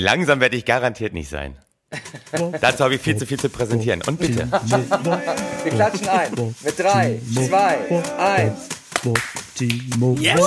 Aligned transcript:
Langsam 0.00 0.38
werde 0.38 0.56
ich 0.56 0.64
garantiert 0.64 1.12
nicht 1.12 1.28
sein. 1.28 1.56
Dazu 2.60 2.84
habe 2.84 2.94
ich 2.94 3.00
viel 3.00 3.16
zu 3.16 3.26
viel 3.26 3.40
zu 3.40 3.48
präsentieren. 3.48 4.00
Und 4.06 4.20
bitte. 4.20 4.48
Wir 5.64 5.72
klatschen 5.72 6.08
ein. 6.08 6.54
Mit 6.62 6.78
drei, 6.78 7.20
zwei, 7.34 7.78
eins. 8.16 8.68
Yes! 10.20 10.40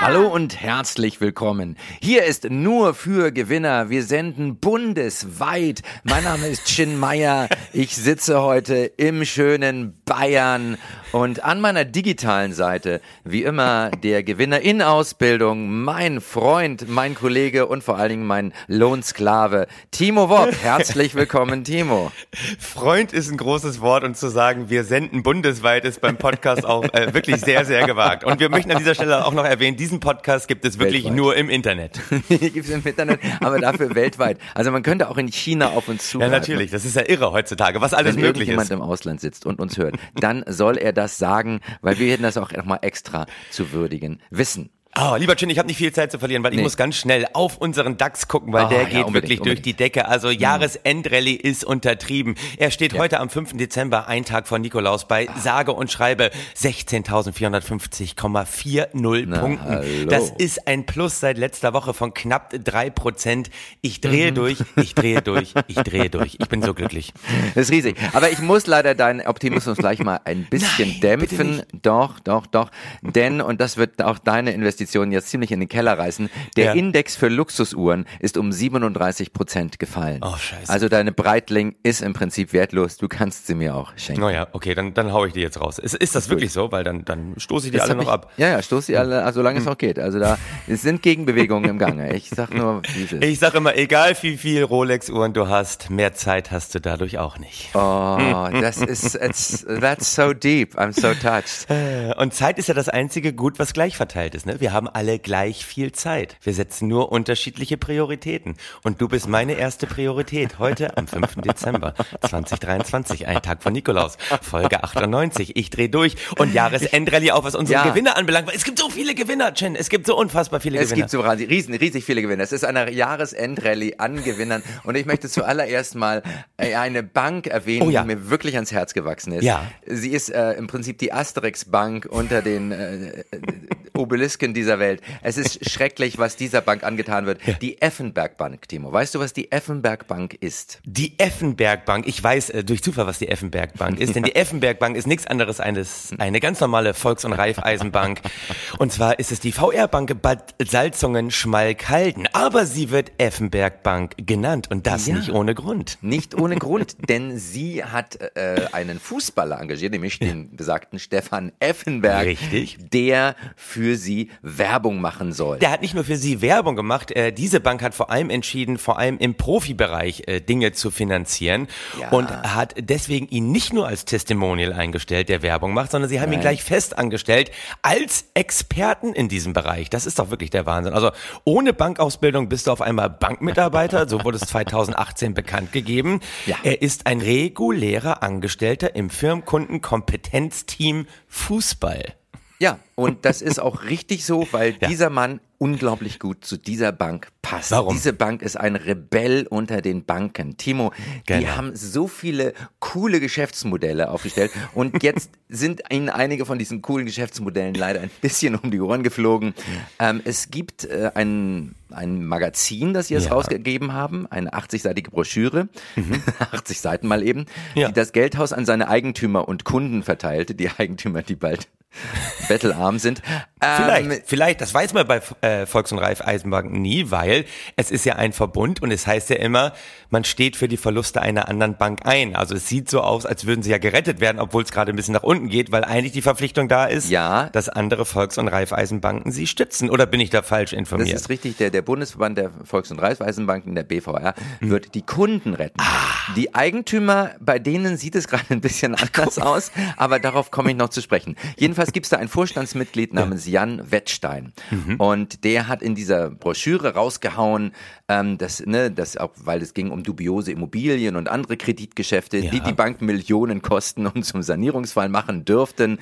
Hallo 0.00 0.26
und 0.26 0.60
herzlich 0.60 1.22
willkommen. 1.22 1.78
Hier 2.02 2.24
ist 2.24 2.50
nur 2.50 2.92
für 2.92 3.32
Gewinner. 3.32 3.88
Wir 3.88 4.02
senden 4.02 4.58
bundesweit. 4.58 5.80
Mein 6.02 6.24
Name 6.24 6.48
ist 6.48 6.66
Chin 6.66 6.98
Meyer. 6.98 7.48
Ich 7.72 7.96
sitze 7.96 8.42
heute 8.42 8.84
im 8.84 9.24
schönen 9.24 10.02
Bayern 10.04 10.76
und 11.14 11.44
an 11.44 11.60
meiner 11.60 11.84
digitalen 11.84 12.52
Seite, 12.52 13.00
wie 13.22 13.44
immer, 13.44 13.92
der 14.02 14.24
Gewinner 14.24 14.60
in 14.62 14.82
Ausbildung, 14.82 15.70
mein 15.84 16.20
Freund, 16.20 16.88
mein 16.88 17.14
Kollege 17.14 17.66
und 17.66 17.84
vor 17.84 17.96
allen 17.98 18.08
Dingen 18.08 18.26
mein 18.26 18.52
Lohnsklave, 18.66 19.68
Timo 19.92 20.28
Wock. 20.28 20.50
Herzlich 20.62 21.14
willkommen, 21.14 21.62
Timo. 21.62 22.10
Freund 22.58 23.12
ist 23.12 23.30
ein 23.30 23.36
großes 23.36 23.80
Wort 23.80 24.02
und 24.02 24.16
zu 24.16 24.28
sagen, 24.28 24.70
wir 24.70 24.82
senden 24.82 25.22
bundesweit 25.22 25.84
ist 25.84 26.00
beim 26.00 26.16
Podcast 26.16 26.64
auch 26.66 26.82
äh, 26.92 27.14
wirklich 27.14 27.36
sehr, 27.40 27.64
sehr 27.64 27.86
gewagt. 27.86 28.24
Und 28.24 28.40
wir 28.40 28.48
möchten 28.48 28.72
an 28.72 28.78
dieser 28.78 28.96
Stelle 28.96 29.24
auch 29.24 29.34
noch 29.34 29.44
erwähnen, 29.44 29.76
diesen 29.76 30.00
Podcast 30.00 30.48
gibt 30.48 30.64
es 30.64 30.80
wirklich 30.80 31.04
Weltweit. 31.04 31.16
nur 31.16 31.36
im 31.36 31.48
Internet. 31.48 32.00
gibt 32.28 32.56
es 32.56 32.70
im 32.70 32.84
Internet, 32.84 33.20
aber 33.38 33.60
dafür 33.60 33.94
weltweit. 33.94 34.38
Also 34.52 34.72
man 34.72 34.82
könnte 34.82 35.08
auch 35.08 35.16
in 35.16 35.28
China 35.28 35.68
auf 35.68 35.86
uns 35.86 36.02
Ja, 36.06 36.10
zugreifen. 36.10 36.32
natürlich. 36.32 36.70
Das 36.72 36.84
ist 36.84 36.96
ja 36.96 37.08
irre 37.08 37.30
heutzutage, 37.30 37.80
was 37.80 37.94
alles 37.94 38.16
Wenn 38.16 38.22
möglich 38.22 38.48
ist. 38.48 38.72
im 38.72 38.82
Ausland 38.82 39.20
sitzt 39.20 39.46
und 39.46 39.60
uns 39.60 39.78
hört, 39.78 39.94
dann 40.16 40.42
soll 40.48 40.76
er 40.76 40.92
das 41.04 41.18
sagen, 41.18 41.60
weil 41.82 41.98
wir 41.98 42.10
hätten 42.10 42.22
das 42.22 42.36
auch 42.36 42.50
nochmal 42.52 42.80
extra 42.82 43.26
zu 43.50 43.72
würdigen 43.72 44.20
wissen. 44.30 44.70
Oh, 44.96 45.16
lieber 45.16 45.34
Chin, 45.34 45.50
ich 45.50 45.58
habe 45.58 45.66
nicht 45.66 45.78
viel 45.78 45.92
Zeit 45.92 46.12
zu 46.12 46.20
verlieren, 46.20 46.44
weil 46.44 46.52
ich 46.52 46.58
Nee. 46.58 46.62
muss 46.62 46.76
ganz 46.76 46.94
schnell 46.94 47.26
auf 47.32 47.56
unseren 47.58 47.96
DAX 47.96 48.28
gucken, 48.28 48.52
weil 48.52 48.66
Ah, 48.66 48.68
der 48.68 48.82
ja, 48.82 49.02
geht 49.02 49.12
wirklich 49.12 49.38
durch 49.40 49.58
unbedingt. 49.58 49.66
die 49.66 49.74
Decke. 49.74 50.06
Also 50.06 50.30
Jahresendrallye 50.30 51.34
ist 51.34 51.64
untertrieben. 51.64 52.36
Er 52.58 52.70
steht 52.70 52.96
heute 52.96 53.18
am 53.18 53.28
5. 53.28 53.54
Dezember, 53.56 54.06
ein 54.06 54.24
Tag 54.24 54.46
vor 54.46 54.60
Nikolaus, 54.60 55.08
bei 55.08 55.26
sage 55.36 55.72
und 55.72 55.90
schreibe 55.90 56.30
16.450,40 56.56 59.40
Punkten. 59.40 59.64
hallo. 59.64 59.82
Das 60.08 60.30
ist 60.30 60.68
ein 60.68 60.86
Plus 60.86 61.18
seit 61.18 61.38
letzter 61.38 61.72
Woche 61.72 61.92
von 61.92 62.14
knapp 62.14 62.54
drei 62.62 62.88
Prozent. 62.90 63.50
Ich 63.80 64.00
drehe 64.00 64.30
Mhm. 64.30 64.34
durch, 64.36 64.58
ich 64.76 64.94
drehe 64.94 65.22
durch, 65.22 65.54
ich 65.66 65.76
drehe 65.76 66.08
durch. 66.10 66.36
Ich 66.38 66.48
bin 66.48 66.62
so 66.62 66.72
glücklich. 66.74 67.12
Das 67.54 67.64
ist 67.64 67.70
riesig. 67.72 67.96
Aber 68.12 68.30
ich 68.30 68.38
muss 68.40 68.66
leider 68.66 68.94
deinen 68.94 69.26
Optimismus 69.26 69.76
gleich 69.76 69.98
mal 70.00 70.20
ein 70.24 70.44
bisschen 70.48 70.88
Nein, 70.90 71.00
dämpfen. 71.00 71.62
Doch, 71.82 72.18
doch, 72.20 72.46
doch. 72.46 72.70
Denn, 73.02 73.40
und 73.40 73.60
das 73.60 73.76
wird 73.76 74.02
auch 74.02 74.18
deine 74.18 74.52
Investitionen 74.84 75.12
jetzt 75.12 75.28
ziemlich 75.30 75.50
in 75.50 75.60
den 75.60 75.68
Keller 75.68 75.98
reißen, 75.98 76.28
der 76.56 76.66
Ja. 76.66 76.72
Index 76.74 77.16
für 77.16 77.28
Luxusuhren 77.28 78.04
ist 78.20 78.36
um 78.36 78.52
37 78.52 79.32
Prozent 79.32 79.78
gefallen. 79.78 80.20
Oh, 80.22 80.36
scheiße. 80.36 80.70
Also 80.70 80.88
deine 80.88 81.10
Breitling 81.10 81.74
ist 81.82 82.02
im 82.02 82.12
Prinzip 82.12 82.52
wertlos. 82.52 82.98
Du 82.98 83.08
kannst 83.08 83.46
sie 83.46 83.54
mir 83.54 83.74
auch 83.74 83.92
schenken. 83.96 84.20
Naja, 84.20 84.46
okay, 84.52 84.74
dann, 84.74 84.92
dann 84.92 85.12
hau 85.12 85.24
ich 85.24 85.32
die 85.32 85.40
jetzt 85.40 85.58
raus. 85.60 85.78
Ist, 85.78 85.94
ist 85.94 86.14
das 86.14 86.28
wirklich 86.28 86.52
so? 86.52 86.70
Weil 86.70 86.84
dann, 86.84 87.04
dann 87.04 87.34
stoße 87.38 87.66
ich 87.66 87.72
die 87.72 87.78
Das 87.78 87.88
alle 87.88 87.96
noch 87.96 88.04
ich, 88.04 88.10
ab. 88.10 88.32
Ja, 88.36 88.48
ja, 88.48 88.62
stoß 88.62 88.86
die 88.86 88.96
alle, 88.96 89.24
also 89.24 89.40
solange 89.40 89.58
es 89.58 89.64
noch 89.64 89.78
geht. 89.78 89.98
Also 89.98 90.18
da 90.18 90.36
es 90.66 90.82
sind 90.82 91.02
Gegenbewegungen 91.02 91.70
im 91.70 91.78
Gange. 91.78 92.14
Ich 92.14 92.28
sag 92.30 92.52
nur, 92.52 92.82
wie 92.94 93.04
es 93.04 93.12
ist. 93.12 93.24
Ich 93.24 93.38
sag 93.38 93.54
immer, 93.54 93.74
egal 93.76 94.14
wie 94.20 94.36
viel 94.36 94.62
Rolex-Uhren 94.62 95.32
du 95.32 95.48
hast, 95.48 95.88
mehr 95.90 96.12
Zeit 96.14 96.50
hast 96.50 96.74
du 96.74 96.80
dadurch 96.80 97.18
auch 97.18 97.38
nicht. 97.38 97.70
Oh, 97.74 98.18
das 98.60 98.78
ist, 98.78 99.14
it's, 99.14 99.64
that's 99.80 100.14
so 100.14 100.32
deep. 100.34 100.78
I'm 100.78 100.92
so 100.92 101.14
touched. 101.14 101.66
Und 102.20 102.34
Zeit 102.34 102.58
ist 102.58 102.68
ja 102.68 102.74
das 102.74 102.88
einzige 102.88 103.32
Gut, 103.32 103.58
was 103.58 103.72
gleich 103.72 103.96
verteilt 103.96 104.34
ist. 104.34 104.46
Ne? 104.46 104.60
Wir 104.60 104.72
haben 104.74 104.88
alle 104.88 105.18
gleich 105.18 105.64
viel 105.64 105.92
Zeit. 105.92 106.36
Wir 106.42 106.52
setzen 106.52 106.88
nur 106.88 107.10
unterschiedliche 107.12 107.78
Prioritäten. 107.78 108.56
Und 108.82 109.00
du 109.00 109.08
bist 109.08 109.28
meine 109.28 109.54
erste 109.54 109.86
Priorität 109.86 110.58
heute 110.58 110.96
am 110.98 111.06
5. 111.06 111.36
Dezember 111.36 111.94
2023, 112.20 113.26
ein 113.26 113.40
Tag 113.40 113.62
von 113.62 113.72
Nikolaus, 113.72 114.18
Folge 114.42 114.82
98. 114.84 115.56
Ich 115.56 115.70
dreh 115.70 115.88
durch 115.88 116.16
und 116.38 116.52
Jahresendrallye 116.52 117.32
auch, 117.32 117.44
was 117.44 117.54
unsere 117.54 117.80
Ja. 117.84 117.88
Gewinner 117.90 118.16
anbelangt. 118.16 118.50
Es 118.54 118.64
gibt 118.64 118.78
so 118.78 118.90
viele 118.90 119.14
Gewinner, 119.14 119.54
Chen. 119.54 119.76
Es 119.76 119.88
gibt 119.88 120.06
so 120.06 120.16
unfassbar 120.16 120.60
viele 120.60 120.78
Es 120.78 120.90
Gewinner. 120.90 121.06
gibt 121.06 121.10
so 121.10 121.20
riesig, 121.20 121.48
riesen, 121.50 121.74
riesig 121.74 122.04
viele 122.04 122.20
Gewinner. 122.22 122.42
Es 122.42 122.52
ist 122.52 122.64
eine 122.64 122.90
Jahresendrallye 122.92 123.94
an 123.98 124.22
Gewinnern. 124.22 124.62
Und 124.82 124.96
ich 124.96 125.06
möchte 125.06 125.28
zuallererst 125.28 125.94
mal 125.94 126.22
äh, 126.56 126.74
eine 126.74 127.02
Bank 127.02 127.46
erwähnen, 127.46 127.86
Oh 127.86 127.90
ja. 127.90 128.02
die 128.02 128.08
mir 128.08 128.28
wirklich 128.30 128.56
ans 128.56 128.72
Herz 128.72 128.92
gewachsen 128.94 129.32
ist. 129.32 129.44
Ja. 129.44 129.64
Sie 129.86 130.10
ist 130.10 130.28
äh, 130.30 130.52
im 130.52 130.66
Prinzip 130.66 130.98
die 130.98 131.12
Asterix-Bank 131.12 132.06
unter 132.10 132.42
den 132.42 132.72
äh, 132.72 133.24
Obelisken 133.96 134.54
dieser 134.64 134.78
Welt. 134.78 135.00
Es 135.22 135.36
ist 135.36 135.68
schrecklich, 135.70 136.18
was 136.18 136.36
dieser 136.36 136.60
Bank 136.60 136.82
angetan 136.84 137.26
wird. 137.26 137.40
Die 137.60 137.80
Effenberg-Bank, 137.80 138.68
Timo. 138.68 138.92
Weißt 138.92 139.14
du, 139.14 139.20
was 139.20 139.32
die 139.32 139.52
Effenberg-Bank 139.52 140.34
ist? 140.40 140.80
Die 140.84 141.18
Effenberg 141.18 141.84
Bank, 141.84 142.06
ich 142.06 142.22
weiß 142.22 142.50
äh, 142.50 142.64
durch 142.64 142.82
Zufall, 142.82 143.06
was 143.06 143.18
die 143.18 143.28
Effenberg 143.28 143.74
Bank 143.78 144.00
ist, 144.00 144.14
denn 144.16 144.22
die 144.22 144.34
Effenberg 144.34 144.78
Bank 144.78 144.96
ist 144.96 145.06
nichts 145.06 145.26
anderes 145.26 145.60
als 145.60 146.12
eine 146.18 146.40
ganz 146.40 146.60
normale 146.60 146.94
Volks- 146.94 147.24
und 147.24 147.32
Raiffeisenbank. 147.32 148.20
Und 148.78 148.92
zwar 148.92 149.18
ist 149.18 149.30
es 149.32 149.40
die 149.40 149.52
VR 149.52 149.88
Bank 149.88 150.20
Bad 150.22 150.54
Salzungen 150.66 151.30
Schmalkalden, 151.30 152.28
aber 152.32 152.66
sie 152.66 152.90
wird 152.90 153.12
Effenberg 153.18 153.82
Bank 153.82 154.14
genannt 154.16 154.70
und 154.70 154.86
das 154.86 155.06
Ja. 155.06 155.14
nicht 155.16 155.30
ohne 155.30 155.54
Grund. 155.54 155.98
Nicht 156.02 156.34
ohne 156.34 156.56
Grund, 156.56 156.96
denn 157.08 157.38
sie 157.38 157.84
hat 157.84 158.18
äh, 158.36 158.66
einen 158.72 158.98
Fußballer 158.98 159.60
engagiert, 159.60 159.92
nämlich 159.92 160.18
den 160.18 160.54
besagten 160.56 160.98
Stefan 160.98 161.52
Effenberg, 161.60 162.26
Richtig. 162.26 162.78
der 162.90 163.36
für 163.56 163.96
sie 163.96 164.30
Werbung 164.58 165.00
machen 165.00 165.32
soll. 165.32 165.58
Der 165.58 165.70
hat 165.70 165.82
nicht 165.82 165.94
nur 165.94 166.04
für 166.04 166.16
sie 166.16 166.40
Werbung 166.42 166.76
gemacht, 166.76 167.10
äh, 167.10 167.32
diese 167.32 167.60
Bank 167.60 167.82
hat 167.82 167.94
vor 167.94 168.10
allem 168.10 168.30
entschieden, 168.30 168.78
vor 168.78 168.98
allem 168.98 169.18
im 169.18 169.34
Profibereich 169.34 170.24
äh, 170.26 170.40
Dinge 170.40 170.72
zu 170.72 170.90
finanzieren 170.90 171.68
Ja. 172.00 172.10
und 172.10 172.30
hat 172.30 172.74
deswegen 172.78 173.26
ihn 173.28 173.50
nicht 173.52 173.72
nur 173.72 173.86
als 173.86 174.04
Testimonial 174.04 174.72
eingestellt, 174.72 175.28
der 175.28 175.42
Werbung 175.42 175.72
macht, 175.74 175.90
sondern 175.90 176.08
sie 176.08 176.20
haben 176.20 176.32
ihn 176.32 176.40
gleich 176.40 176.62
fest 176.62 176.98
angestellt 176.98 177.50
als 177.82 178.26
Experten 178.34 179.12
in 179.12 179.28
diesem 179.28 179.52
Bereich. 179.52 179.90
Das 179.90 180.06
ist 180.06 180.18
doch 180.18 180.30
wirklich 180.30 180.50
der 180.50 180.66
Wahnsinn. 180.66 180.92
Also 180.94 181.10
ohne 181.44 181.72
Bankausbildung 181.72 182.48
bist 182.48 182.66
du 182.66 182.70
auf 182.72 182.80
einmal 182.80 183.10
Bankmitarbeiter, 183.10 184.08
so 184.08 184.24
wurde 184.24 184.36
es 184.36 184.42
2018 184.48 185.34
bekannt 185.34 185.72
gegeben. 185.72 186.20
Ja. 186.46 186.56
Er 186.62 186.82
ist 186.82 187.06
ein 187.06 187.20
regulärer 187.20 188.22
Angestellter 188.22 188.94
im 188.94 189.10
Firmenkundenkompetenzteam 189.10 191.06
Fußball. 191.28 192.14
Ja, 192.60 192.78
und 192.94 193.24
das 193.24 193.42
ist 193.42 193.58
auch 193.60 193.84
richtig 193.84 194.24
so, 194.24 194.46
weil 194.52 194.76
Ja. 194.80 194.88
dieser 194.88 195.10
Mann 195.10 195.40
unglaublich 195.58 196.18
gut 196.18 196.44
zu 196.44 196.56
dieser 196.56 196.92
Bank 196.92 197.28
passt. 197.42 197.70
Warum? 197.72 197.94
Diese 197.94 198.12
Bank 198.12 198.42
ist 198.42 198.56
ein 198.56 198.76
Rebell 198.76 199.46
unter 199.48 199.80
den 199.82 200.04
Banken. 200.04 200.56
Timo, 200.56 200.92
die 201.28 201.32
Genau. 201.40 201.48
haben 201.56 201.74
so 201.74 202.06
viele 202.06 202.52
coole 202.80 203.18
Geschäftsmodelle 203.18 204.10
aufgestellt 204.10 204.52
und 204.74 205.02
jetzt 205.02 205.30
sind 205.48 205.82
ihnen 205.90 206.10
einige 206.10 206.44
von 206.46 206.58
diesen 206.58 206.80
coolen 206.82 207.06
Geschäftsmodellen 207.06 207.74
leider 207.74 208.00
ein 208.00 208.10
bisschen 208.20 208.54
um 208.54 208.70
die 208.70 208.80
Ohren 208.80 209.02
geflogen. 209.02 209.54
Ähm, 209.98 210.20
es 210.24 210.50
gibt 210.50 210.84
äh, 210.84 211.10
ein, 211.14 211.74
ein 211.90 212.24
Magazin, 212.24 212.92
das 212.94 213.08
sie 213.08 213.14
jetzt 213.14 213.26
Ja. 213.26 213.32
rausgegeben 213.32 213.92
haben, 213.94 214.26
eine 214.30 214.52
80-seitige 214.54 215.10
Broschüre, 215.10 215.68
80 216.52 216.80
Seiten 216.80 217.08
mal 217.08 217.22
eben, 217.22 217.40
Mhm. 217.40 217.46
Ja. 217.80 217.88
die 217.88 217.94
das 217.94 218.12
Geldhaus 218.12 218.52
an 218.52 218.64
seine 218.66 218.88
Eigentümer 218.88 219.48
und 219.48 219.64
Kunden 219.64 220.02
verteilte, 220.02 220.54
die 220.54 220.70
Eigentümer, 220.70 221.22
die 221.22 221.36
bald 221.36 221.68
bettelarm 222.48 222.98
sind. 222.98 223.22
Vielleicht, 223.60 224.10
Ähm, 224.10 224.20
vielleicht, 224.26 224.60
das 224.60 224.74
weiß 224.74 224.92
man 224.92 225.06
bei 225.06 225.22
äh, 225.40 225.64
Volks- 225.66 225.90
und 225.92 225.98
Raiffeisenbanken 225.98 226.80
nie, 226.82 227.10
weil 227.10 227.46
es 227.76 227.90
ist 227.90 228.04
ja 228.04 228.16
ein 228.16 228.32
Verbund 228.34 228.82
und 228.82 228.90
es 228.90 229.06
heißt 229.06 229.30
ja 229.30 229.36
immer, 229.36 229.72
man 230.10 230.24
steht 230.24 230.56
für 230.56 230.68
die 230.68 230.76
Verluste 230.76 231.22
einer 231.22 231.48
anderen 231.48 231.76
Bank 231.78 232.00
ein. 232.04 232.36
Also 232.36 232.54
es 232.54 232.68
sieht 232.68 232.90
so 232.90 233.00
aus, 233.00 233.24
als 233.24 233.46
würden 233.46 233.62
sie 233.62 233.70
ja 233.70 233.78
gerettet 233.78 234.20
werden, 234.20 234.38
obwohl 234.38 234.62
es 234.62 234.70
gerade 234.70 234.92
ein 234.92 234.96
bisschen 234.96 235.14
nach 235.14 235.22
unten 235.22 235.48
geht, 235.48 235.72
weil 235.72 235.82
eigentlich 235.84 236.12
die 236.12 236.20
Verpflichtung 236.22 236.68
da 236.68 236.84
ist, 236.84 237.08
Ja. 237.08 237.48
dass 237.52 237.68
andere 237.70 238.04
Volks- 238.04 238.36
und 238.36 238.48
Raiffeisenbanken 238.48 239.32
sie 239.32 239.46
stützen. 239.46 239.88
Oder 239.88 240.04
bin 240.06 240.20
ich 240.20 240.28
da 240.30 240.42
falsch 240.42 240.70
Das 240.72 240.78
informiert? 240.78 241.16
ist 241.16 241.30
richtig, 241.30 241.56
der, 241.56 241.70
der 241.70 241.82
Bundesverband 241.82 242.36
der 242.36 242.50
Volks- 242.64 242.90
und 242.90 242.98
Raiffeisenbanken, 242.98 243.74
der 243.74 243.84
BVR, 243.84 244.34
Hm. 244.60 244.70
wird 244.70 244.94
die 244.94 245.02
Kunden 245.02 245.54
retten. 245.54 245.80
Ah. 245.80 246.34
Die 246.36 246.54
Eigentümer, 246.54 247.30
bei 247.40 247.58
denen 247.58 247.96
sieht 247.96 248.14
es 248.14 248.28
gerade 248.28 248.44
ein 248.50 248.60
bisschen 248.60 248.94
anders 248.94 249.38
aus, 249.38 249.72
aber 249.96 250.18
darauf 250.18 250.50
komme 250.50 250.70
ich 250.70 250.76
noch 250.76 250.90
zu 250.90 251.00
sprechen. 251.00 251.36
Jedenfalls 251.56 251.83
gibt 251.92 252.06
es 252.06 252.10
da 252.10 252.16
ein 252.18 252.28
Vorstandsmitglied 252.28 253.12
namens 253.14 253.46
Jan 253.46 253.90
Wettstein 253.90 254.52
Mhm. 254.70 254.96
und 254.96 255.44
der 255.44 255.68
hat 255.68 255.82
in 255.82 255.94
dieser 255.94 256.30
Broschüre 256.30 256.94
rausgehauen, 256.94 257.72
ähm, 258.08 258.38
dass, 258.38 258.64
ne, 258.66 258.90
dass 258.90 259.16
auch, 259.16 259.30
weil 259.36 259.62
es 259.62 259.74
ging 259.74 259.90
um 259.90 260.02
dubiose 260.02 260.52
Immobilien 260.52 261.16
und 261.16 261.28
andere 261.28 261.56
Kreditgeschäfte, 261.56 262.40
die 262.40 262.58
Ja. 262.58 262.64
die 262.64 262.72
Bank 262.72 263.00
Millionen 263.02 263.62
kosten 263.62 264.06
und 264.06 264.24
zum 264.24 264.42
Sanierungsfall 264.42 265.08
machen 265.08 265.44
dürften. 265.44 265.98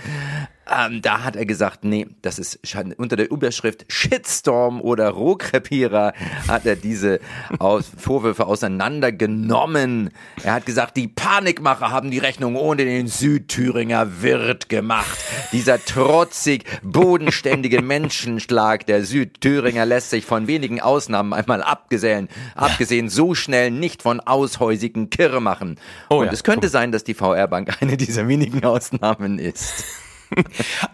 Ähm, 0.71 1.03
da 1.03 1.25
hat 1.25 1.35
er 1.35 1.45
gesagt, 1.45 1.83
nee, 1.83 2.07
das 2.23 2.39
ist 2.39 2.61
unter 2.97 3.17
der 3.17 3.31
Überschrift 3.31 3.85
Shitstorm 3.89 4.81
oder 4.81 5.09
Rohkrepierer 5.11 6.13
hat 6.47 6.67
er 6.67 6.77
diese 6.77 7.19
aus 7.59 7.91
Vorwürfe 7.97 8.47
auseinandergenommen. 8.47 10.11
Er 10.45 10.55
hat 10.55 10.65
gesagt, 10.65 10.97
die 10.97 11.09
Panikmacher 11.09 11.91
haben 11.91 12.13
die 12.13 12.19
Rechnung 12.19 12.55
ohne 12.55 12.85
den 12.85 13.09
Südthüringer 13.09 14.23
Wirt 14.23 14.69
gemacht. 14.69 15.19
Dieser 15.51 15.85
trotzig 15.85 16.65
bodenständige 16.83 17.83
Menschenschlag 17.83 18.87
der 18.87 19.05
Südthüringer 19.05 19.85
lässt 19.85 20.11
sich 20.11 20.25
von 20.25 20.47
wenigen 20.47 20.81
Ausnahmen 20.81 21.33
einmal 21.33 21.63
abgesehen, 21.63 22.29
abgesehen 22.55 23.09
so 23.09 23.35
schnell 23.35 23.73
nicht 23.73 24.01
von 24.01 24.21
aushäusigen 24.21 25.11
Kirre 25.11 25.41
machen. 25.41 25.77
Oh, 26.09 26.21
Und 26.21 26.27
ja. 26.27 26.33
es 26.33 26.45
könnte 26.45 26.69
sein, 26.69 26.93
dass 26.93 27.03
die 27.03 27.15
VR-Bank 27.15 27.83
eine 27.83 27.97
dieser 27.97 28.29
wenigen 28.29 28.65
Ausnahmen 28.65 29.41
ist. 29.41 29.85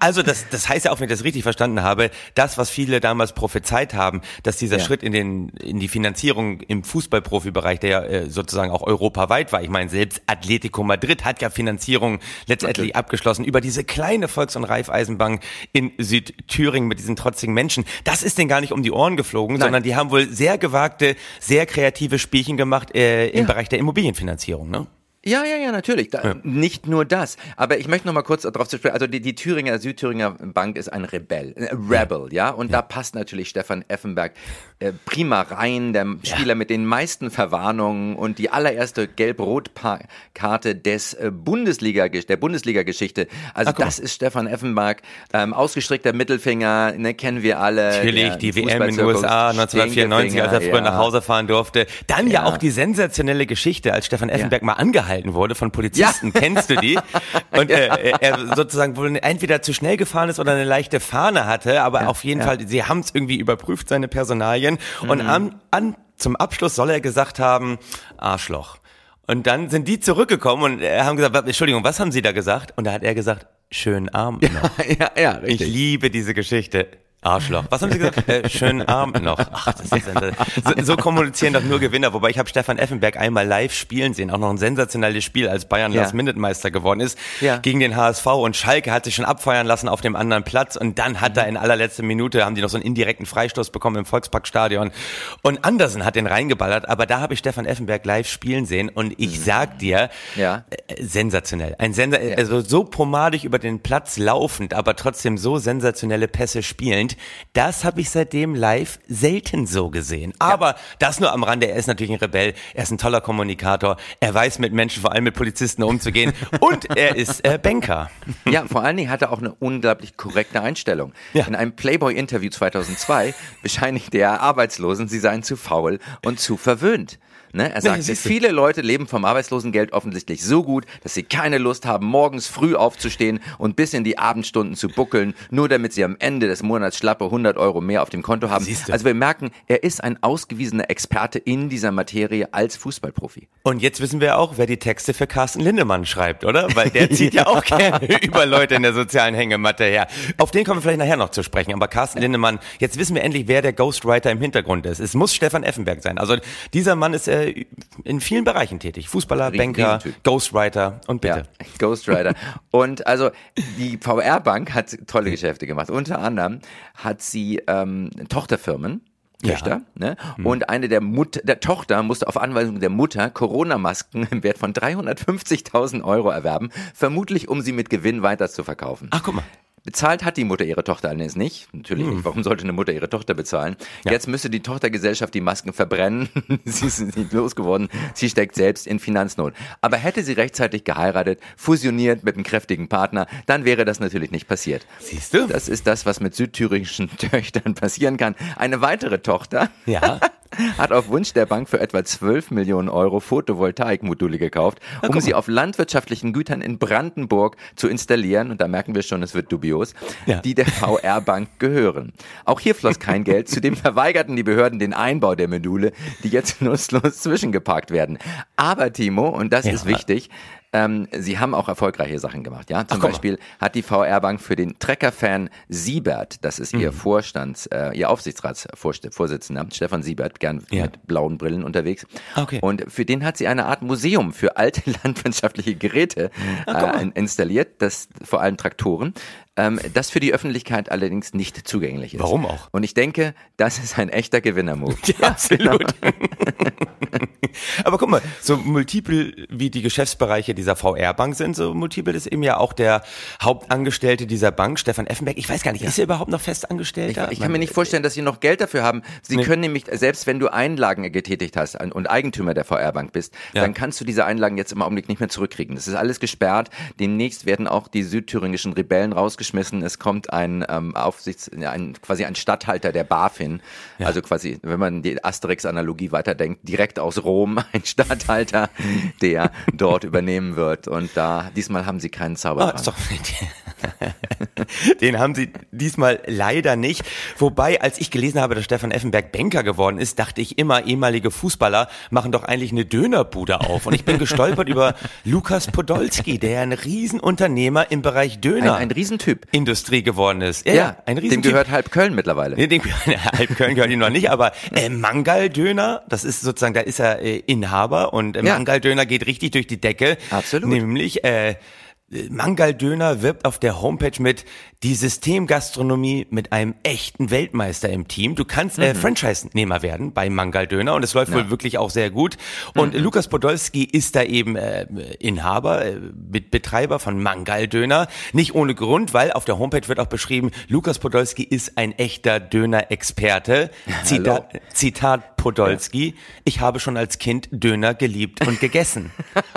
Also 0.01 0.23
das, 0.23 0.49
das 0.51 0.69
heißt 0.69 0.85
ja 0.85 0.93
auch, 0.93 1.01
wenn 1.01 1.09
ich 1.09 1.13
das 1.13 1.25
richtig 1.25 1.43
verstanden 1.43 1.83
habe, 1.83 2.11
das, 2.35 2.59
was 2.59 2.71
viele 2.71 3.01
damals 3.01 3.33
prophezeit 3.33 3.95
haben, 3.95 4.21
dass 4.43 4.57
dieser 4.57 4.79
ja. 4.79 4.85
Schritt 4.85 5.03
in, 5.03 5.13
den, 5.13 5.49
in 5.63 5.81
die 5.81 5.89
Finanzierung 5.89 6.61
im 6.61 6.85
Fußballprofibereich, 6.85 7.81
der 7.81 8.11
äh, 8.11 8.31
sozusagen 8.31 8.71
auch 8.71 8.83
europaweit 8.83 9.53
war, 9.53 9.63
ich 9.63 9.71
meine, 9.71 9.91
selbst 9.91 10.23
Atletico 10.27 10.83
Madrid 10.83 11.25
hat 11.25 11.43
ja 11.43 11.51
Finanzierung 11.51 12.21
letztendlich 12.47 12.91
okay. 12.91 12.99
abgeschlossen 12.99 13.45
über 13.45 13.61
diese 13.61 13.85
kleine 13.85 14.29
Volks- 14.29 14.57
und 14.57 14.65
Raiffeisenbank 14.65 15.43
in 15.73 15.93
Südthüringen 15.99 16.89
mit 16.89 16.99
diesen 16.99 17.17
trotzigen 17.17 17.55
Menschen. 17.55 17.85
Das 18.05 18.23
ist 18.23 18.39
denen 18.39 18.49
gar 18.49 18.61
nicht 18.61 18.73
um 18.73 18.83
die 18.83 18.93
Ohren 18.93 19.17
geflogen, 19.17 19.57
Nein. 19.57 19.67
sondern 19.67 19.83
die 19.83 19.97
haben 19.97 20.11
wohl 20.11 20.29
sehr 20.29 20.59
gewagte, 20.59 21.17
sehr 21.41 21.67
kreative 21.67 22.19
Spielchen 22.19 22.57
gemacht 22.57 22.95
äh, 22.95 23.29
im 23.29 23.41
ja. 23.41 23.47
Bereich 23.47 23.69
der 23.69 23.79
Immobilienfinanzierung. 23.79 24.71
Ne? 24.71 24.87
Ja, 25.25 25.45
ja, 25.45 25.57
ja, 25.57 25.73
natürlich. 25.73 26.11
Da, 26.11 26.23
ja. 26.23 26.37
Nicht 26.45 26.87
nur 26.87 27.05
das. 27.05 27.37
Aber 27.57 27.79
ich 27.79 27.89
möchte 27.89 28.07
noch 28.07 28.15
mal 28.15 28.23
kurz 28.23 28.43
darauf 28.43 28.69
zu 28.69 28.79
sprechen. 28.79 28.95
Also 28.95 29.07
die, 29.07 29.21
die 29.21 29.35
Thüringer, 29.35 29.79
Südthüringer 29.79 30.31
Bank 30.31 30.77
ist 30.77 30.93
ein 30.93 31.05
Rebell, 31.05 31.55
äh, 31.57 31.75
Rebel, 31.75 32.29
ja. 32.33 32.51
Und 32.51 32.71
ja. 32.71 32.79
da 32.79 32.83
passt 32.83 33.15
natürlich 33.15 33.49
Stefan 33.49 33.85
Effenberg 33.89 34.33
äh, 34.81 34.93
prima 35.05 35.41
rein. 35.43 35.93
Der 35.93 36.07
Spieler 36.23 36.49
ja. 36.51 36.55
mit 36.55 36.71
den 36.71 36.87
meisten 36.87 37.33
Verwarnungen 37.33 38.15
und 38.15 38.39
die 38.39 38.51
allererste 38.51 39.09
Gelb-Rot-Karte 39.09 40.77
des 40.77 41.15
äh, 41.15 41.33
Bundesliga, 41.33 42.09
der 42.09 42.37
Bundesliga-Geschichte. 42.37 43.27
Also 43.55 43.73
Ach, 43.75 43.79
das 43.79 43.99
ist 43.99 44.15
Stefan 44.15 44.47
Effenberg. 44.47 45.03
Ähm, 45.33 45.53
ausgestreckter 45.53 46.13
Mittelfinger, 46.13 46.93
ne, 46.97 47.15
kennen 47.15 47.43
wir 47.43 47.59
alle. 47.61 47.91
Natürlich, 47.91 48.37
die 48.37 48.55
WM 48.55 48.83
in 48.83 48.97
den 48.97 49.05
USA 49.05 49.49
1994, 49.51 50.43
als 50.43 50.53
er 50.53 50.61
früher 50.61 50.81
nach 50.81 50.97
Hause 50.97 51.23
fahren 51.23 51.49
durfte. 51.49 51.87
Dann 52.07 52.29
ja, 52.29 52.45
auch 52.45 52.57
die 52.57 52.71
sensationelle 52.71 53.47
Geschichte, 53.47 53.93
als 53.93 54.07
Stefan 54.07 54.29
Effenberg 54.29 54.63
mal 54.63 54.75
angehalten 54.75 55.35
wurde 55.35 55.57
von 55.57 55.73
Polizisten. 55.73 56.33
Ja. 56.33 56.33
Kennst 56.41 56.71
du 56.71 56.77
die? 56.77 56.97
Und 57.51 57.71
äh, 57.71 58.13
er 58.21 58.55
sozusagen 58.55 58.97
wohl 58.97 59.19
entweder 59.23 59.61
zu 59.61 59.73
schnell 59.73 59.97
gefahren 59.97 60.29
ist 60.29 60.39
oder 60.39 60.53
eine 60.53 60.65
leichte 60.65 61.01
Fahne 61.01 61.47
hatte, 61.47 61.83
aber 61.83 62.03
ja, 62.03 62.07
auf 62.07 62.23
jeden 62.23 62.41
ja. 62.41 62.47
Fall, 62.47 62.67
sie 62.67 62.85
haben 62.85 63.01
es 63.01 63.11
irgendwie 63.13 63.39
überprüft, 63.39 63.89
seine 63.89 64.07
Personalien. 64.07 64.68
Mhm. 64.75 65.11
Und 65.11 65.21
an, 65.23 65.61
an, 65.71 65.97
zum 66.17 66.37
Abschluss 66.37 66.75
soll 66.75 66.91
er 66.91 67.01
gesagt 67.01 67.39
haben, 67.39 67.79
Arschloch. 68.17 68.79
Und 69.27 69.47
dann 69.47 69.69
sind 69.69 69.89
die 69.89 70.01
zurückgekommen 70.01 70.63
und 70.63 70.83
haben 70.83 71.17
gesagt, 71.17 71.37
Entschuldigung, 71.37 71.85
was 71.85 72.01
haben 72.01 72.13
Sie 72.13 72.23
da 72.23 72.33
gesagt? 72.33 72.73
Und 72.77 72.85
da 72.85 72.93
hat 72.93 73.03
er 73.03 73.15
gesagt, 73.15 73.47
schönen 73.71 74.09
Abend 74.09 74.43
noch. 74.43 74.71
Ja, 74.89 75.11
ja, 75.17 75.23
ja, 75.23 75.31
richtig. 75.33 75.69
Ich 75.69 75.75
liebe 75.75 76.11
diese 76.11 76.35
Geschichte. 76.35 76.89
Arschloch. 77.21 77.65
Was 77.71 77.83
haben 77.83 77.91
Sie 77.91 77.99
gesagt? 77.99 78.29
Äh, 78.29 78.49
schönen 78.49 78.83
Abend 78.83 79.25
noch. 79.25 79.39
Ach, 79.39 79.73
das 79.73 79.91
ist 79.91 80.07
so, 80.77 80.85
so 80.85 80.97
kommunizieren 80.97 81.53
doch 81.53 81.63
nur 81.63 81.81
Gewinner. 81.81 82.13
Wobei 82.13 82.31
ich 82.31 82.39
habe 82.39 82.49
Stefan 82.49 82.79
Effenberg 82.79 83.17
einmal 83.17 83.45
live 83.45 83.73
spielen 83.73 84.15
sehen. 84.15 84.31
Auch 84.31 84.39
noch 84.39 84.51
ein 84.51 84.59
sensationelles 84.59 85.25
Spiel, 85.25 85.49
als 85.49 85.65
Bayern 85.65 85.93
ja. 85.93 86.03
Last-Minute-Meister 86.03 86.71
geworden 86.71 87.01
ist. 87.01 87.19
Ja. 87.41 87.57
Gegen 87.57 87.81
den 87.81 87.97
HSV. 87.97 88.27
Und 88.27 88.55
Schalke 88.55 88.93
hat 88.93 89.05
sich 89.05 89.17
schon 89.17 89.25
abfeuern 89.25 89.67
lassen 89.67 89.89
auf 89.89 90.01
dem 90.01 90.15
anderen 90.15 90.45
Platz. 90.45 90.77
Und 90.77 91.01
dann 91.01 91.21
hat 91.21 91.33
mhm. 91.33 91.39
er 91.39 91.49
in 91.49 91.57
allerletzter 91.57 92.05
Minute, 92.05 92.45
haben 92.45 92.55
die 92.55 92.63
noch 92.63 92.69
so 92.69 92.77
einen 92.77 92.87
indirekten 92.87 93.27
Freistoß 93.27 93.71
bekommen 93.71 93.97
im 93.97 94.05
Volksparkstadion. 94.05 94.93
Und 95.43 95.65
Andersen 95.65 96.05
hat 96.05 96.15
den 96.15 96.29
reingeballert. 96.29 96.89
Aber 96.89 97.07
da 97.07 97.21
habe 97.21 97.35
ich 97.35 97.41
Stefan 97.41 97.67
Effenberg 97.67 98.07
live 98.07 98.29
spielen 98.29 98.65
sehen. 98.65 98.91
Und 98.91 99.15
ich 99.19 99.39
mhm. 99.39 99.43
sag 99.43 99.79
dir, 99.81 100.09
ja. 100.37 100.65
äh, 100.71 101.03
sensationell. 101.03 101.75
Ein 101.79 101.95
Sensa 101.95 102.21
ja. 102.21 102.37
Also 102.37 102.61
so 102.61 102.85
pomadig 102.85 103.43
über 103.43 103.59
den 103.59 103.81
Platz 103.81 104.19
laufend, 104.19 104.73
aber 104.73 104.95
trotzdem 104.95 105.37
so 105.37 105.59
sensationelle 105.59 106.29
Pässe 106.29 106.63
spielen. 106.63 107.08
Moment, 107.09 107.17
das 107.53 107.85
habe 107.85 108.01
ich 108.01 108.11
seitdem 108.11 108.55
live 108.55 108.99
selten 109.09 109.67
so 109.67 109.91
gesehen. 109.91 110.33
Aber 110.39 110.71
ja. 110.71 110.77
das 110.99 111.21
nur 111.21 111.33
am 111.33 111.43
Rande. 111.43 111.69
Er 111.69 111.77
ist 111.77 111.87
natürlich 111.87 112.13
ein 112.13 112.19
Rebell. 112.19 112.55
Er 112.75 112.83
ist 112.83 112.91
ein 112.91 112.99
toller 112.99 113.21
Kommunikator. 113.21 113.97
Er 114.21 114.35
weiß 114.35 114.59
mit 114.59 114.73
Menschen, 114.73 115.03
vor 115.03 115.13
allem 115.13 115.25
mit 115.25 115.35
Polizisten 115.35 115.83
umzugehen. 115.83 116.33
und 116.61 116.97
er 116.97 117.17
ist 117.17 117.45
äh, 117.45 117.59
Banker. 117.61 118.11
Ja, 118.47 118.67
vor 118.67 118.83
allen 118.83 118.97
Dingen 118.97 119.11
hat 119.11 119.23
er 119.23 119.33
auch 119.33 119.39
eine 119.39 119.55
unglaublich 119.55 120.17
korrekte 120.17 120.61
Einstellung. 120.61 121.13
Ja. 121.33 121.47
In 121.47 121.55
einem 121.55 121.75
Playboy-Interview 121.75 122.51
2002 122.51 123.35
bescheinigte 123.63 124.19
er 124.19 124.41
Arbeitslosen, 124.41 125.09
sie 125.09 125.19
seien 125.19 125.43
zu 125.43 125.57
faul 125.57 125.99
und 126.25 126.41
zu 126.41 126.57
verwöhnt. 126.57 127.19
Ne? 127.53 127.73
Er 127.73 127.81
sagt, 127.81 128.05
viele 128.05 128.51
Leute 128.51 128.81
leben 128.81 129.07
vom 129.07 129.25
Arbeitslosengeld 129.25 129.93
offensichtlich 129.93 130.43
so 130.45 130.63
gut, 130.63 130.85
dass 131.03 131.15
sie 131.15 131.23
keine 131.23 131.59
Lust 131.59 131.87
haben, 131.87 132.07
morgens 132.07 132.47
früh 132.47 132.75
aufzustehen 132.75 133.41
und 133.59 133.77
bis 133.77 133.95
in 133.95 134.05
die 134.05 134.19
Abendstunden 134.19 134.77
zu 134.77 134.89
buckeln, 134.89 135.35
nur 135.51 135.69
damit 135.69 135.93
sie 135.93 136.05
am 136.05 136.17
Ende 136.19 136.47
des 136.49 136.63
Monats 136.63 136.99
schlappe 136.99 137.25
100 137.25 137.57
Euro 137.57 137.81
mehr 137.81 138.03
auf 138.03 138.11
dem 138.11 138.23
Konto 138.23 138.51
haben. 138.51 138.67
Also 138.91 139.05
wir 139.05 139.15
merken, 139.15 139.51
er 139.67 139.83
ist 139.83 140.03
ein 140.03 140.23
ausgewiesener 140.23 140.91
Experte 140.91 141.39
in 141.39 141.69
dieser 141.69 141.93
Materie 141.93 142.53
als 142.53 142.77
Fußballprofi. 142.77 143.49
Und 143.63 143.83
jetzt 143.83 144.01
wissen 144.01 144.21
wir 144.21 144.39
auch, 144.39 144.55
wer 144.57 144.67
die 144.67 144.79
Texte 144.79 145.15
für 145.15 145.27
Carsten 145.27 145.61
Lindemann 145.61 146.07
schreibt, 146.07 146.45
oder? 146.45 146.69
Weil 146.75 146.91
der 146.91 147.11
zieht 147.11 147.35
ja 147.35 147.47
auch 147.47 147.65
gerne 147.65 148.21
über 148.23 148.47
Leute 148.47 148.75
in 148.75 148.83
der 148.83 148.93
sozialen 148.93 149.35
Hängematte 149.35 149.85
her. 149.85 150.07
Auf 150.39 150.51
den 150.51 150.65
kommen 150.65 150.79
wir 150.79 150.83
vielleicht 150.83 150.99
nachher 150.99 151.17
noch 151.17 151.31
zu 151.31 151.43
sprechen. 151.43 151.73
Aber 151.75 151.89
Carsten 151.89 152.21
Lindemann, 152.21 152.59
jetzt 152.79 152.99
wissen 152.99 153.15
wir 153.15 153.23
endlich, 153.23 153.49
wer 153.49 153.63
der 153.63 153.73
Ghostwriter 153.73 154.31
im 154.31 154.41
Hintergrund 154.41 154.87
ist. 154.87 155.01
Es 155.01 155.15
muss 155.15 155.35
Stefan 155.35 155.63
Effenberg 155.63 156.03
sein. 156.03 156.19
Also 156.19 156.37
dieser 156.73 156.97
Mann 156.97 157.15
ist 157.15 157.29
äh, 157.29 157.48
in 158.05 158.21
vielen 158.21 158.45
Bereichen 158.45 158.81
tätig. 158.81 159.09
Fußballer, 159.09 159.53
Riesen, 159.53 159.73
Banker, 159.73 159.99
Ghostwriter 160.25 161.01
und 161.07 161.21
bitte. 161.21 161.45
Ja, 161.61 161.67
Ghostwriter. 161.79 162.35
und 162.71 163.07
also 163.07 163.31
die 163.79 163.99
VR-Bank 163.99 164.75
hat 164.75 164.97
tolle 165.07 165.31
Geschäfte 165.31 165.67
gemacht. 165.67 165.91
Unter 165.91 166.21
anderem 166.21 166.61
hat 166.95 167.23
sie 167.23 167.63
ähm, 167.67 168.11
Tochterfirmen, 168.29 169.03
Töchter, 169.43 169.71
ja. 169.71 169.83
ne? 169.95 170.17
Hm. 170.37 170.47
Und 170.47 170.69
eine 170.69 170.89
der 170.89 171.01
Mutter, 171.01 171.41
der 171.43 171.61
Tochter 171.61 172.03
musste 172.03 172.27
auf 172.27 172.37
Anweisung 172.37 172.81
der 172.81 172.91
Mutter 172.91 173.31
Corona-Masken 173.31 174.27
im 174.31 174.43
Wert 174.43 174.59
von 174.59 174.73
350.000 174.73 176.03
Euro 176.03 176.31
erwerben, 176.31 176.71
vermutlich 176.95 177.49
um 177.49 177.61
sie 177.61 177.73
mit 177.73 177.89
Gewinn 177.89 178.23
weiter 178.23 178.49
zu 178.49 178.65
verkaufen. 178.65 179.09
Ach, 179.13 179.23
guck 179.23 179.37
mal. 179.37 179.45
Bezahlt 179.85 180.25
hat 180.25 180.37
die 180.37 180.45
Mutter 180.45 180.65
ihre 180.65 180.85
Tochter 180.85 181.09
allerdings 181.09 181.37
nicht. 181.37 181.69
Natürlich 181.73 182.07
hm. 182.07 182.15
nicht. 182.17 182.25
Warum 182.25 182.43
sollte 182.43 182.65
eine 182.65 182.73
Mutter 182.73 182.93
ihre 182.93 183.09
Tochter 183.09 183.35
bezahlen? 183.35 183.77
Ja. 184.05 184.13
Jetzt 184.13 184.29
müsste 184.29 184.51
die 184.51 184.61
Tochtergesellschaft 184.61 185.35
die 185.35 185.41
Masken 185.41 185.73
verbrennen. 185.73 186.29
sie 186.65 186.87
ist 186.87 187.17
nicht 187.17 187.33
losgeworden. 187.33 187.89
Sie 188.15 188.29
steckt 188.29 188.55
selbst 188.55 188.87
in 188.87 188.99
Finanznot. 188.99 189.55
Aber 189.81 189.97
hätte 189.97 190.23
sie 190.23 190.33
rechtzeitig 190.33 190.85
geheiratet, 190.85 191.41
fusioniert 191.57 192.25
mit 192.25 192.35
einem 192.35 192.45
kräftigen 192.45 192.89
Partner, 192.89 193.27
dann 193.47 193.65
wäre 193.65 193.85
das 193.85 194.01
natürlich 194.01 194.31
nicht 194.31 194.49
passiert. 194.49 194.87
Siehst 194.99 195.35
du? 195.35 195.47
Das 195.47 195.69
ist 195.69 195.87
das, 195.87 196.07
was 196.07 196.21
mit 196.21 196.35
südthüringischen 196.35 197.11
Töchtern 197.19 197.75
passieren 197.75 198.17
kann. 198.17 198.35
Eine 198.57 198.81
weitere 198.81 199.19
Tochter. 199.19 199.71
Ja. 199.87 200.21
hat 200.77 200.93
auf 200.93 201.09
Wunsch 201.09 201.33
der 201.33 201.47
Bank 201.47 201.69
für 201.69 201.81
etwa 201.81 202.05
12 202.05 202.51
Millionen 202.51 202.89
Euro 202.89 203.21
Photovoltaikmodule 203.21 204.39
gekauft, 204.39 204.81
um 205.07 205.15
ja, 205.15 205.21
sie 205.21 205.35
auf 205.35 205.49
landwirtschaftlichen 205.49 206.33
Gütern 206.33 206.61
in 206.61 206.79
Brandenburg 206.79 207.57
zu 207.77 207.89
installieren. 207.89 208.51
Und 208.51 208.61
da 208.61 208.69
merken 208.69 208.95
wir 208.95 209.03
schon, 209.03 209.23
es 209.23 209.35
wird 209.35 209.53
dubios, 209.53 209.95
ja. 210.27 210.41
die 210.41 210.55
der 210.55 210.67
VR-Bank 210.67 211.59
gehören. 211.59 212.13
Auch 212.45 212.61
hier 212.61 212.75
floss 212.75 212.99
kein 212.99 213.25
Geld. 213.25 213.49
Zudem 213.49 213.77
verweigerten 213.77 214.37
die 214.37 214.43
Behörden 214.43 214.79
den 214.79 214.95
Einbau 214.95 215.35
der 215.35 215.49
Module, 215.49 215.93
die 216.23 216.29
jetzt 216.29 216.63
nutzlos 216.63 217.21
zwischengeparkt 217.21 217.91
werden. 217.91 218.19
Aber 218.57 218.93
Timo, 218.93 219.29
und 219.29 219.53
das 219.53 219.65
ja. 219.65 219.73
ist 219.73 219.87
wichtig, 219.87 220.31
ähm, 220.73 221.09
sie 221.13 221.39
haben 221.39 221.55
auch 221.55 221.69
erfolgreiche 221.69 222.19
Sachen 222.19 222.45
gemacht. 222.45 222.71
Ja, 222.71 222.87
zum 222.87 222.99
Ach, 222.99 223.07
Beispiel 223.07 223.39
hat 223.59 223.75
die 223.75 223.83
VR-Bank 223.83 224.41
für 224.41 224.57
den 224.57 224.79
Trecker-Fan 224.79 225.51
Siebert, 225.69 226.45
das 226.45 226.59
ist 226.59 226.75
mhm. 226.75 226.81
ihr 226.81 226.93
Vorstands, 226.93 227.67
äh, 227.67 227.93
ihr 227.97 228.11
Aufsichtsratsvorsitzender, 228.11 229.67
Stefan 229.73 230.03
Siebert, 230.03 230.41
gern 230.41 230.65
ja. 230.71 230.85
mit 230.85 231.07
blauen 231.07 231.39
Brillen 231.39 231.65
unterwegs. 231.65 232.07
Okay. 232.37 232.59
Und 232.61 232.85
für 232.89 233.05
den 233.05 233.25
hat 233.25 233.37
sie 233.39 233.49
eine 233.49 233.67
Art 233.67 233.83
Museum 233.83 234.33
für 234.33 234.57
alte 234.57 234.83
landwirtschaftliche 235.05 235.75
Geräte 235.75 236.31
äh, 236.67 237.11
installiert, 237.15 237.81
das 237.81 238.09
vor 238.23 238.43
allem 238.43 238.57
Traktoren, 238.57 239.15
ähm, 239.59 239.81
das 239.93 240.09
für 240.11 240.21
die 240.21 240.33
Öffentlichkeit 240.33 240.91
allerdings 240.91 241.35
nicht 241.35 241.67
zugänglich 241.67 242.15
ist. 242.15 242.21
Warum 242.21 242.47
auch? 242.47 242.69
Und 242.71 242.85
ich 242.85 242.95
denke, 242.95 243.35
das 243.57 243.79
ist 243.79 243.99
ein 243.99 244.09
echter 244.09 244.41
Gewinnermove. 244.41 244.97
Ja, 245.09 245.29
absolut. 245.29 245.83
Aber 247.85 247.99
guck 247.99 248.09
mal, 248.09 248.23
so 248.41 248.57
multiple 248.57 249.35
wie 249.49 249.71
die 249.71 249.83
Geschäftsbereiche 249.83 250.55
dieser 250.59 250.77
VR-Bank 250.77 251.37
sind, 251.37 251.57
so 251.57 251.73
multiple 251.73 252.13
ist 252.13 252.27
eben 252.27 252.43
ja 252.43 252.57
auch 252.57 252.73
der 252.73 253.03
Hauptangestellte 253.41 254.27
dieser 254.27 254.51
Bank, 254.51 254.79
Stefan 254.79 255.07
Effenberg. 255.07 255.39
Ich 255.39 255.49
weiß 255.49 255.63
gar 255.63 255.73
nicht, 255.73 255.85
ist 255.85 255.99
er 255.99 256.05
überhaupt 256.05 256.31
noch 256.31 256.41
festangestellter? 256.41 257.27
Ich, 257.27 257.39
ich 257.39 257.41
kann 257.41 257.53
mir 257.53 257.59
nicht 257.59 257.73
vorstellen, 257.73 258.03
dass 258.03 258.15
sie 258.15 258.23
noch 258.23 258.41
Geld 258.41 258.61
dafür 258.61 258.83
haben. 258.83 259.03
Sie 259.23 259.37
nee. 259.37 259.45
können 259.45 259.61
nämlich, 259.61 259.85
selbst 259.91 260.27
wenn 260.27 260.41
du 260.41 260.53
Einlagen 260.53 261.11
getätigt 261.13 261.57
hast 261.57 261.81
und 261.81 262.11
Eigentümer 262.11 262.55
der 262.55 262.65
VR-Bank 262.65 263.13
bist, 263.13 263.35
ja. 263.55 263.63
dann 263.63 263.73
kannst 263.73 264.01
du 264.01 264.05
diese 264.05 264.25
Einlagen 264.25 264.59
jetzt 264.59 264.73
im 264.73 264.83
Augenblick 264.83 265.09
nicht 265.09 265.21
mehr 265.21 265.29
zurückkriegen. 265.29 265.77
Das 265.77 265.87
ist 265.87 265.95
alles 265.95 266.19
gesperrt. 266.19 266.71
Demnächst 266.99 267.47
werden 267.47 267.69
auch 267.69 267.87
die 267.87 268.03
südthüringischen 268.03 268.73
Rebellen 268.73 269.13
rausgeschmissen. 269.13 269.83
Es 269.83 269.99
kommt 269.99 270.33
ein 270.33 270.65
ähm, 270.69 270.97
Aufsichts, 270.97 271.51
ein, 271.53 271.95
quasi 272.03 272.25
ein 272.25 272.35
Stadthalter 272.35 272.91
der 272.91 273.05
BaFin, 273.05 273.63
ja. 273.99 274.07
also 274.07 274.23
quasi, 274.23 274.59
wenn 274.63 274.81
man 274.81 275.03
die 275.03 275.23
Asterix-Analogie 275.23 276.11
weiterdenkt, 276.11 276.69
direkt 276.69 276.99
aus 276.99 277.23
Rom, 277.23 277.59
ein 277.73 277.85
Stadthalter, 277.85 278.71
der 279.23 279.53
dort 279.73 280.05
übernehmen 280.05 280.48
wird. 280.57 280.89
Und 280.89 281.11
da, 281.15 281.51
diesmal 281.57 281.87
haben 281.87 282.01
sie 282.01 282.09
keinen 282.09 282.37
Zaubertrank. 282.37 282.75
Oh, 282.79 283.68
Den 285.01 285.19
haben 285.19 285.35
sie 285.35 285.51
diesmal 285.71 286.21
leider 286.27 286.77
nicht. 286.77 287.03
Wobei, 287.39 287.81
als 287.81 287.99
ich 287.99 288.11
gelesen 288.11 288.41
habe, 288.41 288.55
dass 288.55 288.65
Stefan 288.65 288.91
Effenberg 288.91 289.33
Banker 289.33 289.63
geworden 289.63 289.99
ist, 289.99 290.19
dachte 290.19 290.41
ich 290.41 290.59
immer, 290.59 290.85
ehemalige 290.85 291.31
Fußballer 291.31 291.89
machen 292.11 292.33
doch 292.33 292.45
eigentlich 292.45 292.73
eine 292.73 292.85
Dönerbude 292.85 293.61
auf. 293.61 293.87
Und 293.87 293.95
ich 293.95 294.05
bin 294.05 294.19
gestolpert 294.19 294.69
über 294.69 294.95
Lukas 295.25 295.69
Podolski, 295.69 296.39
der 296.39 296.63
ein 296.63 296.73
Riesenunternehmer 296.73 297.91
im 297.91 298.03
Bereich 298.03 298.41
Döner. 298.41 298.77
Ein, 298.77 298.83
ein 298.83 298.91
Riesentyp. 298.91 299.47
Industrie 299.53 300.03
geworden 300.03 300.43
ist. 300.43 300.67
Ja, 300.67 300.75
ja 300.75 300.97
ein 301.07 301.19
Riesentyp. 301.19 301.43
Dem 301.43 301.51
gehört 301.51 301.71
halb 301.71 301.91
Köln 301.91 302.15
mittlerweile. 302.15 302.57
Nee, 302.57 302.67
dem, 302.67 302.83
halb 303.07 303.57
Köln 303.57 303.75
gehört 303.75 303.91
ihm 303.91 303.99
noch 303.99 304.11
nicht, 304.11 304.31
aber 304.31 304.53
äh, 304.75 304.89
Mangal-Döner, 304.89 306.03
das 306.09 306.25
ist 306.25 306.41
sozusagen, 306.41 306.75
da 306.75 306.81
ist 306.81 306.99
er 306.99 307.21
äh, 307.21 307.39
Inhaber 307.39 308.13
und 308.13 308.37
äh, 308.37 308.45
ja. 308.45 308.55
Mangal-Döner 308.55 309.07
geht 309.07 309.27
richtig 309.27 309.53
durch 309.53 309.67
die 309.67 309.81
Decke. 309.81 310.19
Absolut. 310.31 310.69
Nämlich, 310.69 311.25
äh, 311.25 311.57
Mangal 312.31 312.73
Döner 312.73 313.21
wirbt 313.21 313.45
auf 313.45 313.59
der 313.59 313.83
Homepage 313.83 314.23
mit 314.23 314.47
die 314.83 314.95
Systemgastronomie 314.95 316.27
mit 316.31 316.53
einem 316.53 316.75
echten 316.83 317.31
Weltmeister 317.31 317.91
im 317.91 318.09
Team. 318.09 318.35
Du 318.35 318.47
kannst 318.47 318.79
äh, 318.79 318.95
mhm. 318.95 318.99
Franchise-Nehmer 318.99 319.83
werden 319.83 320.13
bei 320.13 320.31
Mangal 320.31 320.67
Döner 320.67 320.95
und 320.95 321.03
es 321.03 321.13
läuft 321.13 321.33
ja. 321.33 321.37
wohl 321.37 321.51
wirklich 321.51 321.77
auch 321.77 321.91
sehr 321.91 322.11
gut. 322.11 322.39
Und 322.75 322.95
mhm. 322.95 323.01
Lukas 323.01 323.29
Podolski 323.29 323.85
ist 323.85 324.17
da 324.17 324.23
eben 324.23 324.57
äh, 324.57 324.85
Inhaber, 325.19 325.85
äh, 325.85 325.99
Betreiber 326.15 326.99
von 326.99 327.23
Mangal 327.23 327.69
Döner. 327.69 328.07
Nicht 328.33 328.55
ohne 328.55 328.75
Grund, 328.75 329.13
weil 329.13 329.33
auf 329.33 329.45
der 329.45 329.59
Homepage 329.59 329.87
wird 329.87 330.01
auch 330.01 330.07
beschrieben, 330.07 330.51
Lukas 330.69 330.99
Podolski 330.99 331.43
ist 331.43 331.77
ein 331.77 331.93
echter 331.93 332.41
Döner-Experte. 332.41 333.71
Zitat, 334.05 334.61
Zitat 334.73 335.37
Podolski, 335.49 336.15
ich 336.45 336.61
habe 336.61 336.79
schon 336.79 336.99
als 336.99 337.19
Kind 337.19 337.49
Döner 337.51 337.95
geliebt 337.95 338.47
und 338.47 338.61
gegessen. 338.61 339.11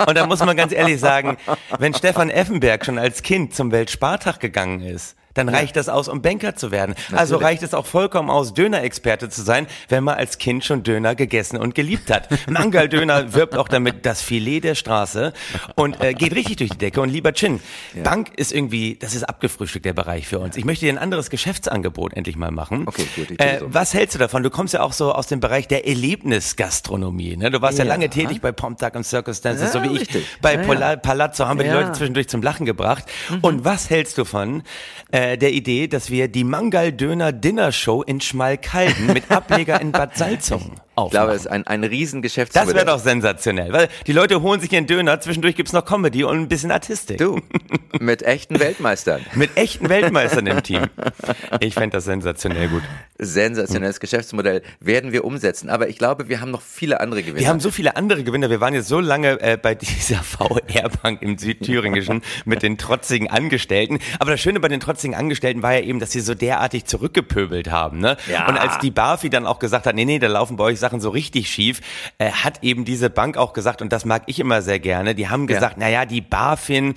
und 0.06 0.16
da 0.16 0.26
muss 0.26 0.40
man 0.40 0.56
ganz 0.56 0.72
ehrlich 0.72 0.98
sagen, 0.98 1.36
wenn 1.78 1.92
Stefan 1.92 2.30
Effenberg 2.30 2.86
schon 2.86 2.98
als 2.98 3.22
Kind 3.22 3.54
zum 3.54 3.72
Weltspartag 3.72 4.40
gegangen 4.40 4.80
ist, 4.80 5.16
dann 5.34 5.48
reicht 5.48 5.76
das 5.76 5.88
aus, 5.88 6.08
um 6.08 6.22
Banker 6.22 6.54
zu 6.54 6.70
werden. 6.70 6.94
Also 6.94 7.02
Natürlich. 7.02 7.20
Also 7.32 7.36
reicht 7.36 7.62
es 7.62 7.74
auch 7.74 7.86
vollkommen 7.86 8.30
aus, 8.30 8.54
Döner-Experte 8.54 9.28
zu 9.28 9.42
sein, 9.42 9.66
wenn 9.88 10.04
man 10.04 10.16
als 10.16 10.38
Kind 10.38 10.64
schon 10.64 10.82
Döner 10.82 11.14
gegessen 11.14 11.56
und 11.56 11.74
geliebt 11.74 12.10
hat. 12.10 12.28
Mangal-Döner 12.48 13.32
wirbt 13.34 13.56
auch 13.56 13.68
damit 13.68 14.04
das 14.04 14.22
Filet 14.22 14.60
der 14.60 14.74
Straße 14.74 15.32
und 15.74 16.02
äh, 16.02 16.14
geht 16.14 16.34
richtig 16.34 16.56
durch 16.56 16.70
die 16.70 16.78
Decke. 16.78 17.00
Und 17.00 17.08
lieber 17.08 17.32
Chin, 17.32 17.60
ja. 17.94 18.02
Bank 18.02 18.32
ist 18.36 18.52
irgendwie, 18.52 18.96
das 18.96 19.14
ist 19.14 19.24
abgefrühstückt, 19.24 19.84
der 19.84 19.92
Bereich 19.92 20.26
für 20.26 20.38
uns. 20.38 20.56
Ich 20.56 20.64
möchte 20.64 20.84
dir 20.84 20.92
ein 20.92 20.98
anderes 20.98 21.30
Geschäftsangebot 21.30 22.14
endlich 22.14 22.36
mal 22.36 22.50
machen. 22.50 22.84
Okay, 22.86 23.06
gut. 23.16 23.40
Äh, 23.40 23.60
so. 23.60 23.72
Was 23.72 23.94
hältst 23.94 24.14
du 24.14 24.18
davon? 24.18 24.42
Du 24.42 24.50
kommst 24.50 24.74
ja 24.74 24.82
auch 24.82 24.92
so 24.92 25.12
aus 25.12 25.26
dem 25.26 25.40
Bereich 25.40 25.68
der 25.68 25.86
Erlebnisgastronomie. 25.86 27.36
Ne? 27.36 27.50
Du 27.50 27.62
warst 27.62 27.78
ja, 27.78 27.84
ja 27.84 27.88
lange 27.88 28.10
tätig 28.10 28.40
bei 28.40 28.52
Pomtag 28.52 28.94
und 28.94 29.04
Circus 29.04 29.40
Dances, 29.40 29.72
ja, 29.72 29.80
so 29.80 29.82
wie 29.82 29.96
richtig. 29.96 30.22
ich. 30.22 30.40
Bei 30.40 30.54
ja, 30.54 30.96
Palazzo 30.96 31.46
haben 31.46 31.58
wir 31.58 31.64
die 31.64 31.72
Leute 31.72 31.92
zwischendurch 31.92 32.28
zum 32.28 32.42
Lachen 32.42 32.66
gebracht. 32.66 33.04
Mhm. 33.30 33.38
Und 33.40 33.64
was 33.64 33.88
hältst 33.90 34.18
du 34.18 34.24
von 34.24 34.62
äh, 35.10 35.21
äh, 35.22 35.38
der 35.38 35.52
Idee, 35.52 35.86
dass 35.86 36.10
wir 36.10 36.28
die 36.28 36.44
Mangal-Döner 36.44 37.32
Dinner 37.32 37.70
Show 37.70 38.02
in 38.02 38.20
Schmalkalden 38.20 39.06
mit 39.06 39.30
Ableger 39.30 39.80
in 39.80 39.92
Bad 39.92 40.16
Salzungen 40.16 40.72
aufmachen. 40.94 41.06
Ich 41.06 41.12
glaube, 41.12 41.32
es 41.32 41.40
ist 41.42 41.46
ein, 41.48 41.66
ein 41.66 41.84
Riesengeschäftsmodell. 41.84 42.74
Das 42.74 42.74
wäre 42.74 42.86
doch 42.86 43.02
sensationell, 43.02 43.72
weil 43.72 43.88
die 44.06 44.12
Leute 44.12 44.42
holen 44.42 44.60
sich 44.60 44.72
ihren 44.72 44.86
Döner, 44.86 45.20
zwischendurch 45.20 45.56
gibt's 45.56 45.72
noch 45.72 45.84
Comedy 45.84 46.24
und 46.24 46.38
ein 46.38 46.48
bisschen 46.48 46.70
Artistik. 46.70 47.18
Du, 47.18 47.40
mit 47.98 48.22
echten 48.22 48.58
Weltmeistern. 48.60 49.24
mit 49.34 49.56
echten 49.56 49.88
Weltmeistern 49.88 50.46
im 50.46 50.62
Team. 50.62 50.86
Ich 51.60 51.74
fände 51.74 51.96
das 51.96 52.04
sensationell 52.04 52.68
gut. 52.68 52.82
Sensationelles 53.18 54.00
Geschäftsmodell 54.00 54.62
werden 54.80 55.12
wir 55.12 55.24
umsetzen, 55.24 55.70
aber 55.70 55.88
ich 55.88 55.98
glaube, 55.98 56.28
wir 56.28 56.40
haben 56.40 56.50
noch 56.50 56.62
viele 56.62 57.00
andere 57.00 57.22
Gewinner. 57.22 57.40
Wir 57.40 57.48
haben 57.48 57.60
so 57.60 57.70
viele 57.70 57.96
andere 57.96 58.24
Gewinner. 58.24 58.50
Wir 58.50 58.60
waren 58.60 58.74
jetzt 58.74 58.88
so 58.88 59.00
lange 59.00 59.40
äh, 59.40 59.56
bei 59.56 59.74
dieser 59.82 60.22
VR-Bank 60.22 61.22
im 61.22 61.38
Südthüringischen 61.38 62.22
mit 62.44 62.62
den 62.62 62.78
trotzigen 62.78 63.30
Angestellten. 63.30 63.98
Aber 64.18 64.32
das 64.32 64.40
Schöne 64.40 64.60
bei 64.60 64.68
den 64.68 64.80
trotzigen 64.80 65.14
Angestellten 65.14 65.62
war 65.62 65.74
ja 65.74 65.80
eben, 65.80 66.00
dass 66.00 66.10
sie 66.10 66.20
so 66.20 66.34
derartig 66.34 66.84
zurückgepöbelt 66.84 67.70
haben. 67.70 67.98
Ne? 67.98 68.16
Ja. 68.30 68.48
Und 68.48 68.58
als 68.58 68.78
die 68.78 68.90
BAFI 68.90 69.30
dann 69.30 69.46
auch 69.46 69.58
gesagt 69.58 69.86
hat, 69.86 69.94
nee, 69.94 70.04
nee, 70.04 70.18
da 70.18 70.28
laufen 70.28 70.56
bei 70.56 70.64
euch 70.64 70.78
Sachen 70.82 71.00
so 71.00 71.08
richtig 71.08 71.48
schief, 71.48 71.80
äh, 72.18 72.30
hat 72.30 72.62
eben 72.62 72.84
diese 72.84 73.08
Bank 73.08 73.38
auch 73.38 73.54
gesagt, 73.54 73.80
und 73.80 73.90
das 73.92 74.04
mag 74.04 74.24
ich 74.26 74.38
immer 74.38 74.60
sehr 74.60 74.80
gerne, 74.80 75.14
die 75.14 75.28
haben 75.28 75.46
gesagt, 75.46 75.78
ja. 75.78 75.84
naja, 75.84 76.04
die 76.04 76.20
BaFin 76.20 76.94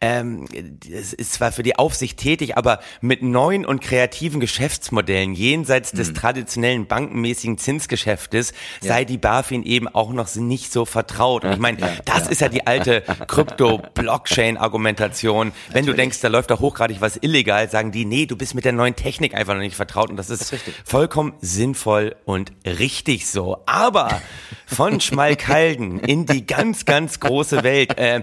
ähm, 0.00 0.46
ist 0.84 1.32
zwar 1.32 1.50
für 1.50 1.64
die 1.64 1.76
Aufsicht 1.76 2.18
tätig, 2.18 2.56
aber 2.56 2.78
mit 3.00 3.22
neuen 3.22 3.66
und 3.66 3.80
kreativen 3.80 4.40
Geschäftsmodellen 4.40 5.34
jenseits 5.34 5.92
des 5.92 6.10
mhm. 6.10 6.14
traditionellen 6.14 6.86
bankenmäßigen 6.86 7.58
Zinsgeschäftes 7.58 8.52
ja. 8.82 8.88
sei 8.88 9.04
die 9.04 9.18
BaFin 9.18 9.64
eben 9.64 9.88
auch 9.88 10.12
noch 10.12 10.32
nicht 10.36 10.72
so 10.72 10.84
vertraut. 10.84 11.44
Und 11.44 11.52
ich 11.52 11.58
meine, 11.58 11.80
ja, 11.80 11.88
das 12.04 12.28
ist 12.28 12.40
ja 12.40 12.48
die 12.48 12.64
alte 12.66 13.02
Krypto-Blockchain-Argumentation. 13.26 15.52
Wenn 15.72 15.86
du 15.86 15.94
denkst, 15.94 16.20
da 16.20 16.28
läuft 16.28 16.50
doch 16.50 16.60
hochgradig 16.60 17.00
was 17.00 17.16
illegal, 17.16 17.70
sagen 17.70 17.90
die, 17.92 18.04
nee, 18.04 18.26
du 18.26 18.36
bist 18.36 18.54
mit 18.54 18.66
der 18.66 18.72
neuen 18.72 18.96
Technik 18.96 19.34
einfach 19.34 19.54
noch 19.54 19.60
nicht 19.60 19.76
vertraut. 19.76 20.10
Und 20.10 20.16
das 20.16 20.28
ist, 20.30 20.42
das 20.42 20.52
ist 20.52 20.64
vollkommen 20.84 21.34
sinnvoll 21.40 22.16
und 22.24 22.52
richtig 22.66 23.21
nicht 23.22 23.30
so. 23.30 23.58
Aber 23.66 24.20
von 24.66 25.00
Schmalkalden 25.00 26.00
in 26.00 26.26
die 26.26 26.44
ganz, 26.44 26.84
ganz 26.84 27.20
große 27.20 27.62
Welt. 27.62 27.96
Äh, 27.96 28.22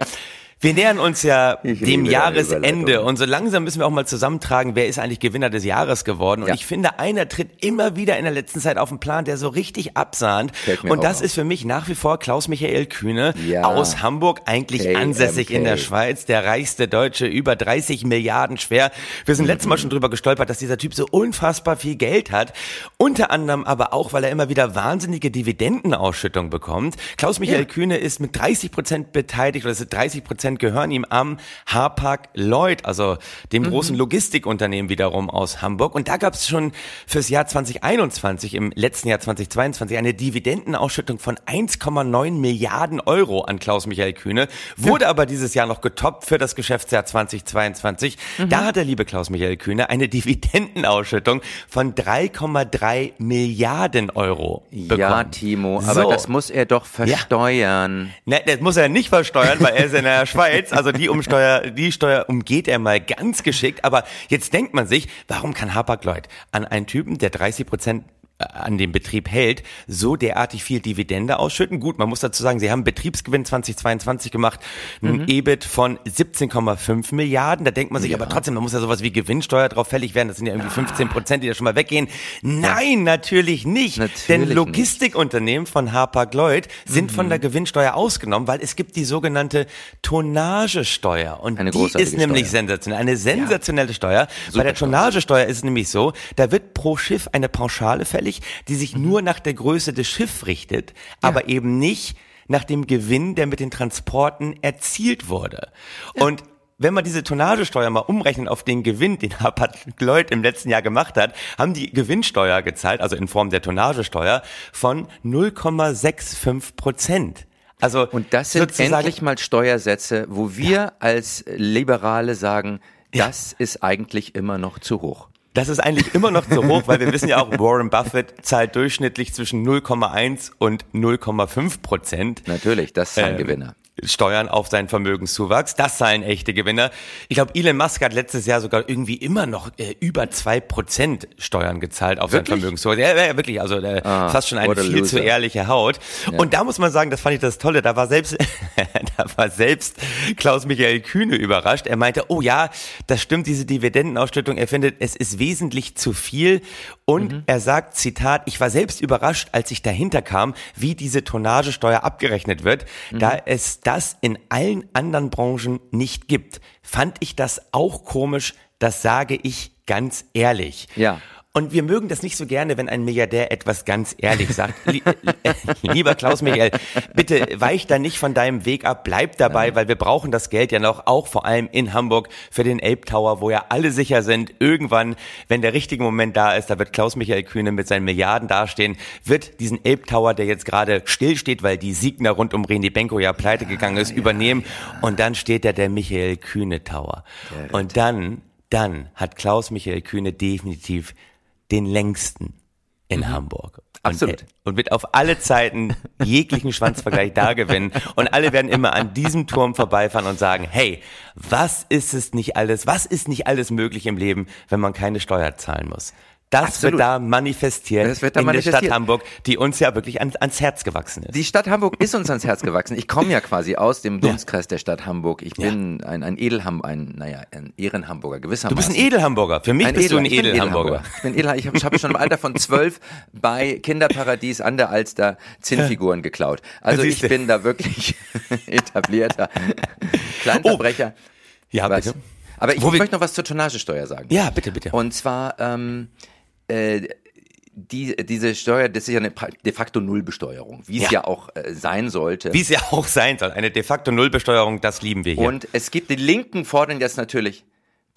wir 0.61 0.73
nähern 0.73 0.99
uns 0.99 1.23
ja 1.23 1.59
ich 1.63 1.79
dem 1.79 2.03
Jahresende 2.03 3.01
und 3.01 3.17
so 3.17 3.23
langsam 3.23 3.63
müssen 3.63 3.79
wir 3.79 3.85
auch 3.85 3.91
mal 3.91 4.05
zusammentragen, 4.05 4.75
wer 4.75 4.87
ist 4.87 4.99
eigentlich 4.99 5.21
Gewinner 5.21 5.49
des 5.49 5.63
Jahres 5.63 6.03
geworden. 6.03 6.41
Und 6.41 6.49
ja. 6.49 6.53
ich 6.53 6.65
finde, 6.65 6.99
einer 6.99 7.29
tritt 7.29 7.63
immer 7.63 7.95
wieder 7.95 8.17
in 8.17 8.25
der 8.25 8.33
letzten 8.33 8.59
Zeit 8.59 8.77
auf 8.77 8.89
den 8.89 8.99
Plan, 8.99 9.23
der 9.23 9.37
so 9.37 9.47
richtig 9.47 9.95
absahnt. 9.95 10.51
Und 10.83 11.01
das 11.01 11.17
auf. 11.17 11.23
ist 11.23 11.35
für 11.35 11.45
mich 11.45 11.63
nach 11.63 11.87
wie 11.87 11.95
vor 11.95 12.19
Klaus-Michael 12.19 12.87
Kühne 12.87 13.33
ja. 13.47 13.63
aus 13.63 14.01
Hamburg, 14.01 14.41
eigentlich 14.45 14.83
KMK. 14.83 14.97
ansässig 14.97 15.51
in 15.51 15.63
der 15.63 15.77
Schweiz, 15.77 16.25
der 16.25 16.45
reichste 16.45 16.89
Deutsche, 16.89 17.25
über 17.25 17.55
30 17.55 18.03
Milliarden 18.03 18.57
schwer. 18.57 18.91
Wir 19.25 19.35
sind 19.35 19.45
mhm. 19.45 19.51
letztes 19.51 19.67
Mal 19.69 19.77
schon 19.77 19.89
drüber 19.89 20.09
gestolpert, 20.09 20.49
dass 20.49 20.57
dieser 20.57 20.77
Typ 20.77 20.93
so 20.93 21.05
unfassbar 21.09 21.77
viel 21.77 21.95
Geld 21.95 22.31
hat. 22.31 22.51
Unter 22.97 23.31
anderem 23.31 23.63
aber 23.63 23.93
auch, 23.93 24.11
weil 24.11 24.25
er 24.25 24.29
immer 24.29 24.49
wieder 24.49 24.75
wahnsinnige 24.75 25.31
Dividendenausschüttung 25.31 26.49
bekommt. 26.49 26.97
Klaus-Michael 27.15 27.59
ja. 27.59 27.65
Kühne 27.65 27.97
ist 27.97 28.19
mit 28.19 28.37
30 28.37 28.71
Prozent 28.71 29.13
beteiligt, 29.13 29.65
oder 29.65 29.71
ist 29.71 29.87
30 29.87 30.21
Prozent 30.25 30.48
Prozent 30.49 30.59
gehören 30.59 30.91
ihm 30.91 31.05
am 31.09 31.37
Hapag 31.67 32.29
Lloyd, 32.33 32.85
also 32.85 33.17
dem 33.51 33.63
mhm. 33.63 33.69
großen 33.69 33.95
Logistikunternehmen 33.95 34.89
wiederum 34.89 35.29
aus 35.29 35.61
Hamburg. 35.61 35.93
Und 35.95 36.07
da 36.07 36.17
gab 36.17 36.33
es 36.33 36.47
schon 36.47 36.71
fürs 37.05 37.29
Jahr 37.29 37.45
2021, 37.45 38.55
im 38.55 38.71
letzten 38.73 39.09
Jahr 39.09 39.19
2022, 39.19 39.97
eine 39.97 40.13
Dividendenausschüttung 40.13 41.19
von 41.19 41.37
1,9 41.45 42.31
Milliarden 42.31 42.99
Euro 42.99 43.41
an 43.41 43.59
Klaus-Michael 43.59 44.13
Kühne, 44.13 44.47
wurde 44.77 45.05
ja. 45.05 45.09
aber 45.09 45.25
dieses 45.25 45.53
Jahr 45.53 45.67
noch 45.67 45.81
getoppt 45.81 46.25
für 46.25 46.37
das 46.37 46.55
Geschäftsjahr 46.55 47.05
2022. 47.05 48.17
Mhm. 48.37 48.49
Da 48.49 48.65
hat 48.65 48.75
der 48.75 48.85
liebe 48.85 49.05
Klaus-Michael 49.05 49.57
Kühne 49.57 49.89
eine 49.89 50.07
Dividendenausschüttung 50.07 51.41
von 51.67 51.93
3,3 51.93 53.13
Milliarden 53.19 54.09
Euro 54.09 54.63
bekommen. 54.71 54.99
Ja, 54.99 55.23
Timo, 55.25 55.79
aber 55.79 56.03
so. 56.03 56.09
das 56.09 56.27
muss 56.27 56.49
er 56.49 56.65
doch 56.65 56.85
versteuern. 56.85 58.11
Ja. 58.25 58.37
Ne, 58.37 58.43
das 58.45 58.59
muss 58.61 58.77
er 58.77 58.89
nicht 58.89 59.09
versteuern, 59.09 59.59
weil 59.59 59.75
er 59.75 59.85
ist 59.85 59.93
in 59.93 60.03
der 60.03 60.25
Schweiz. 60.39 60.73
Also 60.73 60.91
die 60.91 61.09
Umsteuer, 61.09 61.69
die 61.71 61.91
Steuer 61.91 62.25
umgeht 62.27 62.67
er 62.67 62.79
mal 62.79 62.99
ganz 62.99 63.43
geschickt. 63.43 63.83
Aber 63.83 64.03
jetzt 64.29 64.53
denkt 64.53 64.73
man 64.73 64.87
sich, 64.87 65.07
warum 65.27 65.53
kann 65.53 65.73
Hapag-Lloyd 65.73 66.27
an 66.51 66.65
einen 66.65 66.87
Typen, 66.87 67.17
der 67.17 67.29
30 67.29 67.65
Prozent 67.65 68.05
an 68.39 68.77
dem 68.77 68.93
Betrieb 68.93 69.29
hält, 69.29 69.63
so 69.85 70.15
derartig 70.15 70.63
viel 70.63 70.79
Dividende 70.79 71.39
ausschütten. 71.39 71.81
Gut, 71.81 71.99
man 71.99 72.07
muss 72.07 72.21
dazu 72.21 72.41
sagen, 72.41 72.59
sie 72.59 72.71
haben 72.71 72.85
Betriebsgewinn 72.85 73.43
2022 73.43 74.31
gemacht, 74.31 74.61
ein 75.01 75.17
mhm. 75.17 75.25
EBIT 75.27 75.65
von 75.65 75.99
17,5 75.99 77.13
Milliarden. 77.13 77.65
Da 77.65 77.71
denkt 77.71 77.91
man 77.91 78.01
sich 78.01 78.11
ja. 78.11 78.17
aber 78.17 78.29
trotzdem, 78.29 78.55
da 78.55 78.61
muss 78.61 78.71
ja 78.71 78.79
sowas 78.79 79.01
wie 79.01 79.11
Gewinnsteuer 79.11 79.67
drauf 79.67 79.89
fällig 79.89 80.15
werden. 80.15 80.29
Das 80.29 80.37
sind 80.37 80.45
ja 80.45 80.53
irgendwie 80.53 80.69
15 80.69 81.09
Prozent, 81.09 81.43
die 81.43 81.49
da 81.49 81.53
schon 81.53 81.65
mal 81.65 81.75
weggehen. 81.75 82.07
Nein, 82.41 83.03
natürlich 83.03 83.65
nicht. 83.65 83.97
Natürlich 83.97 84.25
Denn 84.27 84.49
Logistikunternehmen 84.49 85.67
von 85.67 85.91
Hapag-Lloyd 85.91 86.69
sind 86.85 87.11
mhm. 87.11 87.15
von 87.15 87.29
der 87.29 87.39
Gewinnsteuer 87.39 87.95
ausgenommen, 87.95 88.47
weil 88.47 88.61
es 88.61 88.77
gibt 88.77 88.95
die 88.95 89.03
sogenannte 89.03 89.67
Tonnagesteuer. 90.01 91.41
Und 91.41 91.59
Eine 91.59 91.71
die 91.71 91.83
ist 91.83 92.17
nämlich 92.17 92.47
Steuer. 92.47 92.51
sensationell. 92.51 93.01
Eine 93.01 93.17
sensationelle 93.17 93.89
ja. 93.89 93.93
Steuer. 93.93 94.27
Super 94.45 94.59
Bei 94.59 94.63
der 94.63 94.75
Tonnagesteuer 94.75 95.45
ist 95.45 95.57
es 95.57 95.63
nämlich 95.65 95.89
so, 95.89 96.13
da 96.37 96.53
wird 96.53 96.73
pro 96.73 96.95
Schiff 96.95 97.27
eine 97.33 97.49
Pauschale 97.49 98.05
fällig 98.05 98.28
fällig, 98.29 98.41
die 98.67 98.75
sich 98.75 98.95
mhm. 98.95 99.03
nur 99.03 99.21
nach 99.21 99.39
der 99.39 99.53
Größe 99.53 99.93
des 99.93 100.07
Schiffs 100.07 100.45
richtet, 100.45 100.91
ja. 100.91 101.29
aber 101.29 101.49
eben 101.49 101.79
nicht 101.79 102.17
nach 102.47 102.63
dem 102.63 102.87
Gewinn, 102.87 103.35
der 103.35 103.47
mit 103.47 103.59
den 103.59 103.71
Transporten 103.71 104.55
erzielt 104.61 105.29
wurde. 105.29 105.71
Ja. 106.15 106.25
Und 106.25 106.43
wenn 106.81 106.93
man 106.93 107.03
diese 107.03 107.23
Tonnagesteuer 107.23 107.89
mal 107.89 107.99
umrechnet 107.99 108.47
auf 108.47 108.63
den 108.63 108.83
Gewinn, 108.83 109.19
den 109.19 109.39
Hapag-Lloyd 109.39 110.31
im 110.31 110.41
letzten 110.41 110.69
Jahr 110.69 110.81
gemacht 110.81 111.17
hat, 111.17 111.33
haben 111.57 111.73
die 111.73 111.91
Gewinnsteuer 111.91 112.61
gezahlt, 112.61 113.01
also 113.01 113.15
in 113.15 113.27
Form 113.27 113.49
der 113.49 113.61
Tonnagesteuer, 113.61 114.41
von 114.71 115.07
0,65 115.25 116.75
Prozent. 116.75 117.45
Also 117.81 118.09
und 118.09 118.33
das 118.33 118.51
sind 118.51 118.77
endlich 118.77 119.21
mal 119.21 119.37
Steuersätze, 119.37 120.25
wo 120.29 120.57
wir 120.57 120.93
als 120.99 121.45
Liberale 121.47 122.35
sagen, 122.35 122.81
das 123.13 123.53
ist 123.57 123.83
eigentlich 123.83 124.35
immer 124.35 124.57
noch 124.57 124.79
zu 124.79 125.01
hoch. 125.01 125.28
Das 125.53 125.67
ist 125.67 125.79
eigentlich 125.79 126.13
immer 126.13 126.31
noch 126.31 126.47
zu 126.47 126.67
hoch, 126.67 126.83
weil 126.85 126.99
wir 126.99 127.11
wissen 127.11 127.27
ja 127.27 127.41
auch, 127.41 127.51
Warren 127.57 127.89
Buffett 127.89 128.45
zahlt 128.45 128.75
durchschnittlich 128.75 129.33
zwischen 129.33 129.67
0,1 129.67 130.51
und 130.57 130.85
0,5 130.93 131.81
Prozent. 131.81 132.47
Natürlich, 132.47 132.93
das 132.93 133.11
ist 133.11 133.19
ein 133.19 133.31
ähm, 133.31 133.37
Gewinner. 133.37 133.75
Steuern 134.03 134.49
auf 134.49 134.67
seinen 134.67 134.89
Vermögenszuwachs. 134.89 135.75
Das 135.75 135.97
seien 135.97 136.23
echte 136.23 136.53
Gewinner. 136.53 136.91
Ich 137.27 137.35
glaube, 137.35 137.53
Elon 137.55 137.77
Musk 137.77 138.01
hat 138.01 138.13
letztes 138.13 138.45
Jahr 138.45 138.61
sogar 138.61 138.87
irgendwie 138.87 139.15
immer 139.15 139.45
noch 139.45 139.71
äh, 139.77 139.95
über 139.99 140.29
zwei 140.29 140.59
Prozent 140.59 141.27
Steuern 141.37 141.79
gezahlt 141.79 142.19
auf 142.19 142.31
wirklich? 142.31 142.49
seinen 142.49 142.59
Vermögenszuwachs. 142.59 142.99
Ja, 142.99 143.15
ja, 143.15 143.37
wirklich. 143.37 143.61
Also 143.61 143.77
äh, 143.77 144.01
ah, 144.03 144.29
fast 144.29 144.49
schon 144.49 144.57
eine 144.57 144.75
viel 144.75 145.03
zu 145.03 145.19
ehrliche 145.19 145.67
Haut. 145.67 145.99
Ja. 146.31 146.37
Und 146.37 146.53
da 146.53 146.63
muss 146.63 146.79
man 146.79 146.91
sagen, 146.91 147.09
das 147.11 147.21
fand 147.21 147.35
ich 147.35 147.41
das 147.41 147.57
Tolle. 147.57 147.81
Da 147.81 147.95
war 147.95 148.07
selbst, 148.07 148.37
da 149.17 149.25
war 149.35 149.49
selbst 149.49 149.97
Klaus-Michael 150.37 151.01
Kühne 151.01 151.35
überrascht. 151.35 151.87
Er 151.87 151.97
meinte, 151.97 152.25
oh 152.29 152.41
ja, 152.41 152.69
das 153.07 153.21
stimmt, 153.21 153.47
diese 153.47 153.65
Dividendenausstattung. 153.65 154.57
Er 154.57 154.67
findet, 154.67 154.95
es 154.99 155.15
ist 155.15 155.39
wesentlich 155.39 155.95
zu 155.95 156.13
viel. 156.13 156.61
Und 157.05 157.31
mhm. 157.31 157.43
er 157.47 157.59
sagt, 157.59 157.95
Zitat, 157.95 158.43
ich 158.45 158.59
war 158.59 158.69
selbst 158.69 159.01
überrascht, 159.01 159.49
als 159.51 159.71
ich 159.71 159.81
dahinter 159.81 160.21
kam, 160.21 160.53
wie 160.75 160.93
diese 160.93 161.23
Tonnagesteuer 161.23 162.03
abgerechnet 162.03 162.63
wird, 162.63 162.85
mhm. 163.11 163.19
da 163.19 163.37
es 163.45 163.79
das 163.89 164.17
in 164.21 164.37
allen 164.49 164.87
anderen 164.93 165.31
Branchen 165.31 165.79
nicht 165.89 166.27
gibt, 166.27 166.61
fand 166.83 167.17
ich 167.21 167.35
das 167.35 167.73
auch 167.73 168.05
komisch, 168.05 168.53
das 168.77 169.01
sage 169.01 169.33
ich 169.41 169.71
ganz 169.87 170.25
ehrlich. 170.35 170.87
Ja. 170.95 171.19
Und 171.51 171.73
wir 171.73 171.81
mögen 171.81 172.09
das 172.09 172.21
nicht 172.21 172.37
so 172.37 172.45
gerne, 172.45 172.77
wenn 172.77 172.89
ein 172.89 173.03
Milliardär 173.03 173.51
etwas 173.51 173.83
ganz 173.83 174.15
ehrlich 174.19 174.53
sagt. 174.53 174.75
Lieber 175.81 176.13
Klaus 176.13 176.43
Michael, 176.43 176.69
bitte 177.15 177.47
weich 177.55 177.87
da 177.87 177.97
nicht 177.97 178.19
von 178.19 178.35
deinem 178.35 178.65
Weg 178.65 178.85
ab, 178.85 179.03
bleib 179.03 179.37
dabei, 179.37 179.73
weil 179.73 179.87
wir 179.87 179.95
brauchen 179.95 180.29
das 180.29 180.51
Geld 180.51 180.71
ja 180.71 180.77
noch, 180.77 181.07
auch 181.07 181.25
vor 181.25 181.45
allem 181.45 181.67
in 181.71 181.91
Hamburg 181.91 182.29
für 182.51 182.63
den 182.63 182.79
Ape 182.79 183.01
Tower, 183.01 183.41
wo 183.41 183.49
ja 183.49 183.65
alle 183.69 183.91
sicher 183.91 184.21
sind, 184.21 184.53
irgendwann, 184.59 185.15
wenn 185.47 185.63
der 185.63 185.73
richtige 185.73 186.03
Moment 186.03 186.37
da 186.37 186.53
ist, 186.53 186.69
da 186.69 186.77
wird 186.77 186.93
Klaus 186.93 187.15
Michael 187.15 187.41
Kühne 187.41 187.71
mit 187.71 187.87
seinen 187.87 188.05
Milliarden 188.05 188.47
dastehen, 188.47 188.95
wird 189.25 189.59
diesen 189.59 189.79
Ape 189.79 190.03
Tower, 190.03 190.35
der 190.35 190.45
jetzt 190.45 190.65
gerade 190.65 191.01
stillsteht, 191.05 191.63
weil 191.63 191.79
die 191.79 191.93
Siegner 191.93 192.29
rund 192.29 192.53
um 192.53 192.63
René 192.63 192.93
Benko 192.93 193.17
ja 193.17 193.33
pleite 193.33 193.65
gegangen 193.65 193.97
ist, 193.97 194.11
übernehmen 194.11 194.65
und 195.01 195.19
dann 195.19 195.33
steht 195.33 195.65
da 195.65 195.73
der 195.73 195.89
Michael 195.89 196.37
Kühne 196.37 196.83
Tower. 196.83 197.23
Und 197.71 197.97
dann 197.97 198.43
dann 198.69 199.09
hat 199.15 199.35
Klaus 199.35 199.71
Michael 199.71 200.01
Kühne 200.01 200.31
definitiv 200.31 201.15
den 201.71 201.85
längsten 201.85 202.53
in 203.07 203.21
mhm. 203.21 203.29
Hamburg. 203.29 203.81
Absolut. 204.03 204.41
Und, 204.41 204.49
und 204.63 204.77
wird 204.77 204.91
auf 204.91 205.13
alle 205.13 205.39
Zeiten 205.39 205.95
jeglichen 206.23 206.71
Schwanzvergleich 206.71 207.33
da 207.33 207.53
gewinnen. 207.53 207.91
Und 208.15 208.33
alle 208.33 208.53
werden 208.53 208.69
immer 208.69 208.93
an 208.93 209.13
diesem 209.13 209.45
Turm 209.45 209.75
vorbeifahren 209.75 210.27
und 210.27 210.39
sagen, 210.39 210.65
hey, 210.69 211.01
was 211.35 211.85
ist 211.89 212.13
es 212.13 212.33
nicht 212.33 212.55
alles, 212.55 212.87
was 212.87 213.05
ist 213.05 213.27
nicht 213.27 213.47
alles 213.47 213.71
möglich 213.71 214.05
im 214.05 214.15
Leben, 214.15 214.47
wenn 214.69 214.79
man 214.79 214.93
keine 214.93 215.19
Steuer 215.19 215.57
zahlen 215.57 215.89
muss? 215.89 216.13
Das 216.49 216.63
Absolut. 216.63 216.93
wird 216.93 217.01
da 217.01 217.19
manifestiert 217.19 218.07
das 218.07 218.23
wird 218.23 218.35
da 218.35 218.39
in 218.39 218.45
manifestiert. 218.47 218.81
der 218.81 218.87
Stadt 218.87 218.95
Hamburg, 218.95 219.21
die 219.45 219.57
uns 219.57 219.79
ja 219.79 219.93
wirklich 219.93 220.19
ans, 220.19 220.35
ans, 220.37 220.59
Herz 220.59 220.83
gewachsen 220.83 221.21
ist. 221.21 221.35
Die 221.35 221.43
Stadt 221.43 221.67
Hamburg 221.67 222.01
ist 222.01 222.15
uns 222.15 222.27
ans 222.29 222.43
Herz 222.43 222.63
gewachsen. 222.63 222.97
Ich 222.97 223.07
komme 223.07 223.31
ja 223.31 223.39
quasi 223.39 223.75
aus 223.75 224.01
dem 224.01 224.19
Dunstkreis 224.19 224.67
der 224.67 224.79
Stadt 224.79 225.05
Hamburg. 225.05 225.43
Ich 225.43 225.53
bin 225.53 225.99
ja. 226.01 226.07
ein, 226.07 226.23
ein 226.23 226.39
Edelham, 226.39 226.81
ein, 226.81 227.13
naja, 227.17 227.43
ein 227.51 227.71
Ehrenhamburger 227.77 228.39
gewissermaßen. 228.39 228.75
Du 228.75 228.75
bist 228.75 228.89
ein 228.89 228.95
Edelhamburger. 228.95 229.61
Für 229.61 229.75
mich 229.75 229.85
ein 229.85 229.93
bist 229.93 230.07
Edel, 230.07 230.17
du 230.17 230.25
ein 230.25 230.31
Edelhamburger. 230.31 231.03
Ich 231.17 231.21
bin 231.21 231.37
Edel, 231.37 231.55
ich 231.55 231.67
habe 231.67 231.77
hab 231.77 231.99
schon 231.99 232.09
im 232.09 232.15
Alter 232.15 232.39
von 232.39 232.55
zwölf 232.55 232.99
bei 233.31 233.77
Kinderparadies 233.77 234.59
an 234.59 234.77
der 234.77 234.89
Alster 234.89 235.37
Zinnfiguren 235.61 236.23
geklaut. 236.23 236.63
Also 236.81 237.03
ich 237.03 237.21
bin 237.21 237.47
da 237.47 237.63
wirklich 237.63 238.15
etablierter 238.65 239.49
Kleinverbrecher. 240.41 241.13
Oh. 241.15 241.21
Ja, 241.71 241.87
bitte. 241.89 242.15
Aber 242.57 242.75
ich, 242.75 242.83
ich 242.83 242.91
möchte 242.91 243.15
noch 243.15 243.21
was 243.21 243.33
zur 243.33 243.43
Tonnagesteuer 243.43 244.07
sagen. 244.07 244.27
Ja, 244.31 244.49
bitte, 244.49 244.71
bitte. 244.71 244.89
Und 244.91 245.13
zwar, 245.13 245.55
ähm, 245.59 246.09
äh, 246.69 247.07
die, 247.73 248.15
diese 248.15 248.55
Steuer, 248.55 248.89
das 248.89 249.07
ist 249.07 249.13
ja 249.13 249.19
eine 249.19 249.31
de 249.31 249.73
facto 249.73 249.99
Nullbesteuerung, 250.01 250.83
wie 250.87 250.97
es 250.97 251.11
ja. 251.11 251.21
ja 251.21 251.23
auch 251.25 251.49
äh, 251.55 251.73
sein 251.73 252.09
sollte. 252.09 252.53
Wie 252.53 252.61
es 252.61 252.69
ja 252.69 252.81
auch 252.91 253.07
sein 253.07 253.37
soll. 253.37 253.51
Eine 253.51 253.71
de 253.71 253.83
facto 253.83 254.11
Nullbesteuerung, 254.11 254.81
das 254.81 255.01
lieben 255.01 255.25
wir 255.25 255.33
hier. 255.33 255.47
Und 255.47 255.67
es 255.71 255.91
gibt, 255.91 256.09
die 256.09 256.15
Linken 256.15 256.65
fordern 256.65 256.99
jetzt 256.99 257.17
natürlich, 257.17 257.65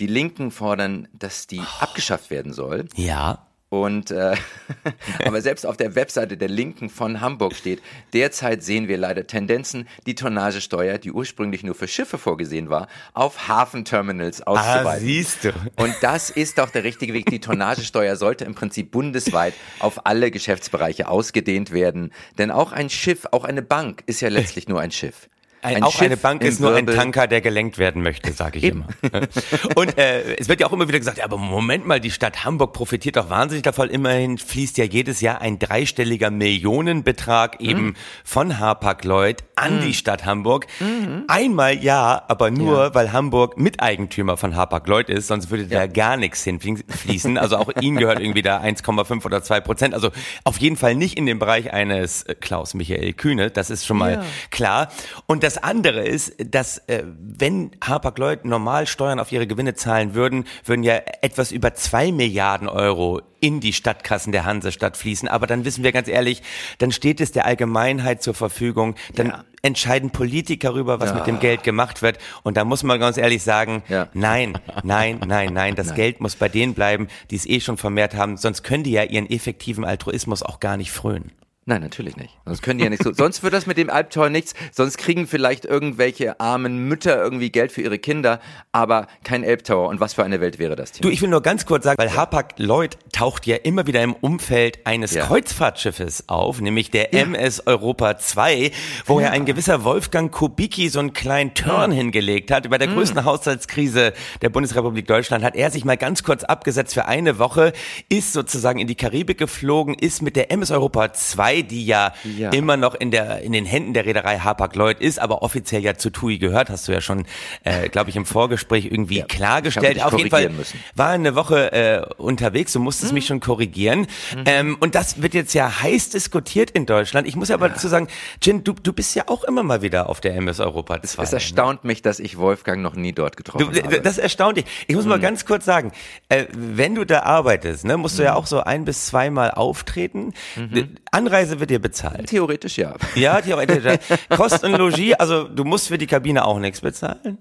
die 0.01 0.07
Linken 0.07 0.51
fordern, 0.51 1.09
dass 1.13 1.47
die 1.47 1.61
oh. 1.61 1.81
abgeschafft 1.81 2.31
werden 2.31 2.53
soll. 2.53 2.87
Ja. 2.97 3.47
Und 3.73 4.11
äh, 4.11 4.35
aber 5.25 5.41
selbst 5.41 5.65
auf 5.65 5.79
der 5.79 5.95
Webseite 5.95 6.37
der 6.37 6.49
Linken 6.49 6.91
von 6.91 7.23
Hamburg 7.23 7.55
steht, 7.55 7.81
derzeit 8.13 8.63
sehen 8.63 8.87
wir 8.87 8.99
leider 8.99 9.27
Tendenzen, 9.27 9.89
die 10.05 10.15
Tonnagesteuer, 10.15 10.99
die 10.99 11.11
ursprünglich 11.11 11.63
nur 11.63 11.75
für 11.75 11.89
Schiffe 11.89 12.19
vorgesehen 12.19 12.69
war, 12.69 12.87
auf 13.15 13.49
Hafenterminals 13.49 14.43
auszuweiten. 14.43 14.87
Ah, 14.87 14.99
siehst 14.99 15.45
du. 15.45 15.53
Und 15.77 15.97
das 16.03 16.29
ist 16.29 16.59
doch 16.59 16.69
der 16.69 16.85
richtige 16.85 17.15
Weg. 17.15 17.31
Die 17.31 17.41
Tonnagesteuer 17.41 18.17
sollte 18.17 18.45
im 18.45 18.55
Prinzip 18.55 18.91
bundesweit 18.91 19.55
auf 19.79 20.05
alle 20.05 20.31
Geschäftsbereiche 20.31 21.09
ausgedehnt 21.09 21.73
werden. 21.73 22.13
Denn 22.37 22.51
auch 22.51 22.73
ein 22.73 22.91
Schiff, 22.91 23.27
auch 23.31 23.45
eine 23.45 23.63
Bank 23.63 24.03
ist 24.05 24.21
ja 24.21 24.29
letztlich 24.29 24.69
nur 24.69 24.83
ein 24.83 24.91
Schiff. 24.91 25.31
Ein, 25.65 25.85
auch 25.85 25.93
Schiff 25.93 26.03
eine 26.03 26.17
Bank 26.17 26.43
ist 26.43 26.61
nur 26.61 26.75
ein 26.75 26.87
Tanker, 26.87 27.29
der 27.29 27.41
gelenkt 27.41 27.79
werden 27.79 28.03
möchte, 28.03 28.33
sage 28.33 28.59
ich 28.59 28.65
immer. 28.65 28.89
Und 29.77 29.97
äh, 29.97 30.35
es 30.35 30.49
wird 30.49 30.61
ja 30.61 30.67
auch 30.67 30.73
immer 30.73 30.89
wieder 30.89 30.99
gesagt, 30.99 31.19
ja, 31.19 31.25
aber 31.25 31.39
Moment 31.39 31.87
mal, 31.87 32.01
die 32.01 32.11
Stadt 32.11 32.45
Hamburg 32.45 32.73
profitiert 32.73 33.17
doch 33.17 33.31
wahnsinnig 33.31 33.63
davon. 33.63 33.89
Immerhin 33.89 34.39
fließt 34.39 34.77
ja 34.79 34.85
jedes 34.85 35.21
Jahr 35.21 35.41
ein 35.41 35.61
dreistelliger 35.61 36.31
Millionenbetrag 36.31 37.61
mhm. 37.61 37.69
eben 37.69 37.95
von 38.25 38.59
Hapag-Lloyd 38.59 39.45
an 39.55 39.77
mhm. 39.77 39.83
die 39.83 39.95
Stadt 39.95 40.25
Hamburg. 40.25 40.67
Mhm. 40.81 41.25
Einmal 41.29 41.79
ja, 41.79 42.25
aber 42.27 42.51
nur, 42.51 42.87
ja. 42.87 42.95
weil 42.97 43.13
Hamburg 43.13 43.57
Miteigentümer 43.57 44.37
von 44.37 44.57
Hapag-Lloyd 44.57 45.09
ist, 45.11 45.29
sonst 45.29 45.51
würde 45.51 45.63
ja. 45.65 45.81
da 45.81 45.87
gar 45.87 46.17
nichts 46.17 46.43
hinfließen. 46.43 47.39
Also 47.39 47.57
auch 47.59 47.71
ihnen 47.81 47.99
gehört 47.99 48.19
irgendwie 48.19 48.43
da 48.43 48.61
1,5 48.61 49.25
oder 49.25 49.45
2 49.45 49.61
Prozent. 49.61 49.95
Also 49.95 50.11
auf 50.43 50.59
jeden 50.59 50.77
Fall 50.77 50.97
nicht 50.97 51.17
in 51.17 51.27
dem 51.27 51.39
Bereich 51.39 51.73
eines 51.73 52.25
äh, 52.25 52.35
Klaus 52.35 52.75
Michael 52.75 53.13
Kühne, 53.13 53.51
das 53.51 53.71
ist 53.71 53.87
schon 53.87 53.99
mal 53.99 54.15
ja. 54.15 54.25
klar. 54.51 54.89
Und 55.27 55.45
das 55.45 55.52
das 55.53 55.63
andere 55.63 56.03
ist, 56.03 56.35
dass 56.39 56.79
äh, 56.89 57.05
wenn 57.05 57.73
Hapag-Lloyd 57.85 58.47
normal 58.47 58.87
Steuern 58.87 59.21
auf 59.21 59.33
ihre 59.33 59.47
Gewinne 59.47 59.75
zahlen 59.75 60.15
würden, 60.15 60.45
würden 60.65 60.83
ja 60.83 60.95
etwas 61.21 61.53
über 61.53 61.75
zwei 61.75 62.11
Milliarden 62.11 62.69
Euro 62.69 63.21
in 63.41 63.61
die 63.61 63.75
Stadtkassen 63.75 64.33
der 64.33 64.47
Hansestadt 64.47 64.97
fließen. 64.97 65.29
Aber 65.29 65.47
dann 65.47 65.67
wissen 65.67 65.85
wir 65.85 65.93
ganz 65.93 66.09
ehrlich, 66.09 66.43
dann 66.79 66.91
steht 66.91 67.21
es 67.21 67.33
der 67.33 67.45
Allgemeinheit 67.45 68.23
zur 68.23 68.33
Verfügung. 68.33 68.95
Dann 69.15 69.27
ja. 69.27 69.45
entscheiden 69.61 70.11
Politiker 70.11 70.69
darüber, 70.69 71.01
was 71.01 71.11
ja. 71.11 71.17
mit 71.17 71.27
dem 71.27 71.39
Geld 71.39 71.65
gemacht 71.65 72.01
wird. 72.01 72.19
Und 72.45 72.57
da 72.57 72.65
muss 72.65 72.83
man 72.83 72.99
ganz 72.99 73.19
ehrlich 73.19 73.43
sagen, 73.43 73.83
ja. 73.89 74.09
nein, 74.15 74.55
nein, 74.85 75.21
nein, 75.27 75.53
nein, 75.53 75.75
das 75.75 75.89
nein. 75.89 75.97
Geld 75.97 76.21
muss 76.21 76.37
bei 76.37 76.49
denen 76.49 76.73
bleiben, 76.73 77.09
die 77.31 77.37
es 77.37 77.45
eh 77.45 77.61
schon 77.61 77.77
vermehrt 77.77 78.15
haben. 78.15 78.39
Sonst 78.39 78.63
können 78.63 78.85
die 78.85 78.93
ja 78.93 79.03
ihren 79.03 79.29
effektiven 79.29 79.85
Altruismus 79.85 80.43
auch 80.43 80.61
gar 80.61 80.79
nicht 80.79 80.93
frönen. 80.93 81.33
Nein, 81.65 81.81
natürlich 81.81 82.17
nicht. 82.17 82.37
Sonst 82.45 82.61
können 82.61 82.79
die 82.79 82.85
ja 82.85 82.91
nicht 82.91 83.05
so. 83.05 83.13
sonst 83.13 83.45
wird 83.45 83.55
das 83.55 83.67
mit 83.67 83.79
dem 83.79 83.89
Albtor 83.89 84.29
nichts. 84.31 84.55
Sonst 84.73 84.99
kriegen 84.99 85.29
vielleicht 85.29 85.65
irgendwelche 85.65 86.41
armen 86.41 86.89
Mütter 86.89 87.23
irgendwie 87.23 87.51
Geld 87.51 87.71
für 87.71 87.83
ihre 87.83 88.01
Kinder, 88.01 88.41
aber 88.73 89.07
kein 89.23 89.45
Elbtower. 89.45 89.89
Und 89.89 90.01
was 90.01 90.15
für 90.15 90.25
eine 90.25 90.41
Welt 90.41 90.59
wäre 90.59 90.75
das? 90.75 90.91
Thema? 90.91 91.03
Du, 91.03 91.09
ich 91.11 91.23
will 91.23 91.29
nur 91.29 91.41
ganz 91.41 91.65
kurz 91.65 91.85
sagen, 91.85 91.99
weil. 91.99 92.17
Hapag 92.17 92.55
Lloyd 92.57 92.99
taucht 93.13 93.47
ja 93.47 93.57
immer 93.57 93.87
wieder 93.87 94.03
im 94.03 94.13
Umfeld 94.13 94.85
eines 94.87 95.15
ja. 95.15 95.25
Kreuzfahrtschiffes 95.25 96.29
auf, 96.29 96.61
nämlich 96.61 96.91
der 96.91 97.15
ja. 97.15 97.21
MS 97.21 97.65
Europa 97.65 98.19
2, 98.19 98.73
wo 99.07 99.21
ja 99.21 99.31
ein 99.31 99.45
gewisser 99.45 99.85
Wolfgang 99.85 100.33
Kubicki 100.33 100.89
so 100.89 100.99
einen 100.99 101.13
kleinen 101.13 101.55
Turn 101.55 101.93
hingelegt 101.93 102.51
hat. 102.51 102.67
Über 102.67 102.79
der 102.79 102.89
mhm. 102.89 102.95
größten 102.95 103.25
Haushaltskrise 103.25 104.15
der 104.43 104.49
Bundesrepublik 104.49 105.07
Deutschland 105.07 105.45
hat 105.45 105.55
er 105.55 105.71
sich 105.71 105.85
mal 105.85 105.97
ganz 105.97 106.25
kurz 106.25 106.43
abgesetzt 106.43 106.93
für 106.93 107.07
eine 107.07 107.39
Woche, 107.39 107.73
ist 108.09 108.33
sozusagen 108.33 108.81
in 108.81 108.89
die 108.89 108.97
Karibik 108.97 109.39
geflogen, 109.39 109.95
ist 109.95 110.23
mit 110.23 110.35
der 110.35 110.51
MS 110.51 110.73
Europa 110.73 111.13
2 111.13 111.53
Reederei, 111.63 111.69
die 111.69 111.87
ja, 111.87 112.13
ja, 112.39 112.51
immer 112.51 112.77
noch 112.77 112.95
in 112.95 113.11
der 113.11 113.41
in 113.41 113.53
den 113.53 113.65
Händen 113.65 113.95
der 113.95 114.05
Reederei 114.05 114.39
Hapag-Lloyd 114.39 115.01
ist, 115.01 115.19
aber 115.19 115.43
offiziell 115.43 115.83
ja 115.83 115.95
zu 115.95 116.11
TUI 116.11 116.39
gehört, 116.39 116.71
hast 116.71 116.89
du 116.89 116.93
ja 116.93 117.01
schon, 117.01 117.25
äh, 117.65 117.89
glaube 117.89 118.11
ich, 118.11 118.17
im 118.17 118.27
Vorgespräch 118.27 118.87
irgendwie 118.87 119.19
ja, 119.19 119.25
klargestellt. 119.25 120.03
Auf 120.03 120.17
jeden 120.17 120.31
Fall 120.31 120.49
müssen. 120.51 120.79
war 120.95 121.11
eine 121.11 121.35
Woche 121.35 121.73
äh, 121.73 122.03
unterwegs, 122.17 122.73
du 122.73 122.81
musstest 122.81 123.13
mhm. 123.13 123.15
mich 123.15 123.27
schon 123.27 123.41
korrigieren. 123.41 124.01
Mhm. 124.37 124.45
Ähm, 124.47 124.77
und 124.81 124.95
das 124.95 125.23
wird 125.23 125.35
jetzt 125.35 125.55
ja 125.55 125.83
heiß 125.83 126.11
diskutiert 126.11 126.71
in 126.71 126.87
Deutschland. 126.87 127.27
Ich 127.27 127.37
muss 127.37 127.49
ja 127.49 127.57
aber 127.57 127.69
dazu 127.69 127.89
sagen, 127.89 128.09
Jin, 128.43 128.65
du, 128.65 128.73
du 128.73 128.93
bist 128.93 129.15
ja 129.15 129.25
auch 129.27 129.45
immer 129.45 129.63
mal 129.63 129.83
wieder 129.83 130.09
auf 130.09 130.21
der 130.21 130.35
MS 130.37 130.61
Europa 130.61 131.01
2. 131.03 131.23
Es, 131.23 131.29
es 131.29 131.33
erstaunt 131.33 131.85
ne? 131.85 131.89
mich, 131.89 132.03
dass 132.03 132.21
ich 132.21 132.39
Wolfgang 132.39 132.83
noch 132.83 132.95
nie 132.95 133.13
dort 133.13 133.37
getroffen 133.37 133.73
du, 133.73 133.83
habe. 133.83 134.01
Das 134.01 134.19
erstaunt 134.19 134.57
dich. 134.59 134.65
Ich 134.87 134.95
muss 134.95 135.05
mhm. 135.05 135.11
mal 135.11 135.21
ganz 135.21 135.45
kurz 135.45 135.65
sagen, 135.65 135.93
äh, 136.29 136.47
wenn 136.53 136.95
du 136.95 137.05
da 137.05 137.23
arbeitest, 137.23 137.85
ne, 137.85 137.97
musst 137.97 138.19
du 138.19 138.23
ja 138.23 138.33
mhm. 138.33 138.39
auch 138.39 138.47
so 138.47 138.61
ein 138.61 138.85
bis 138.85 139.07
zweimal 139.07 139.53
auftreten. 139.53 140.33
Mhm. 140.57 140.97
Anreise 141.11 141.42
Anreise 141.43 141.61
wird 141.61 141.71
dir 141.71 141.79
bezahlt. 141.81 142.29
Theoretisch 142.29 142.79
ja. 142.79 142.95
Ja, 143.15 143.41
theoretisch. 143.41 143.85
Ja. 143.85 144.37
Kost 144.37 144.65
und 144.65 144.73
Logis, 144.73 145.15
also 145.15 145.45
du 145.45 145.65
musst 145.65 145.89
für 145.89 145.99
die 145.99 146.07
Kabine 146.07 146.45
auch 146.45 146.59
nichts 146.59 146.81
bezahlen. 146.81 147.39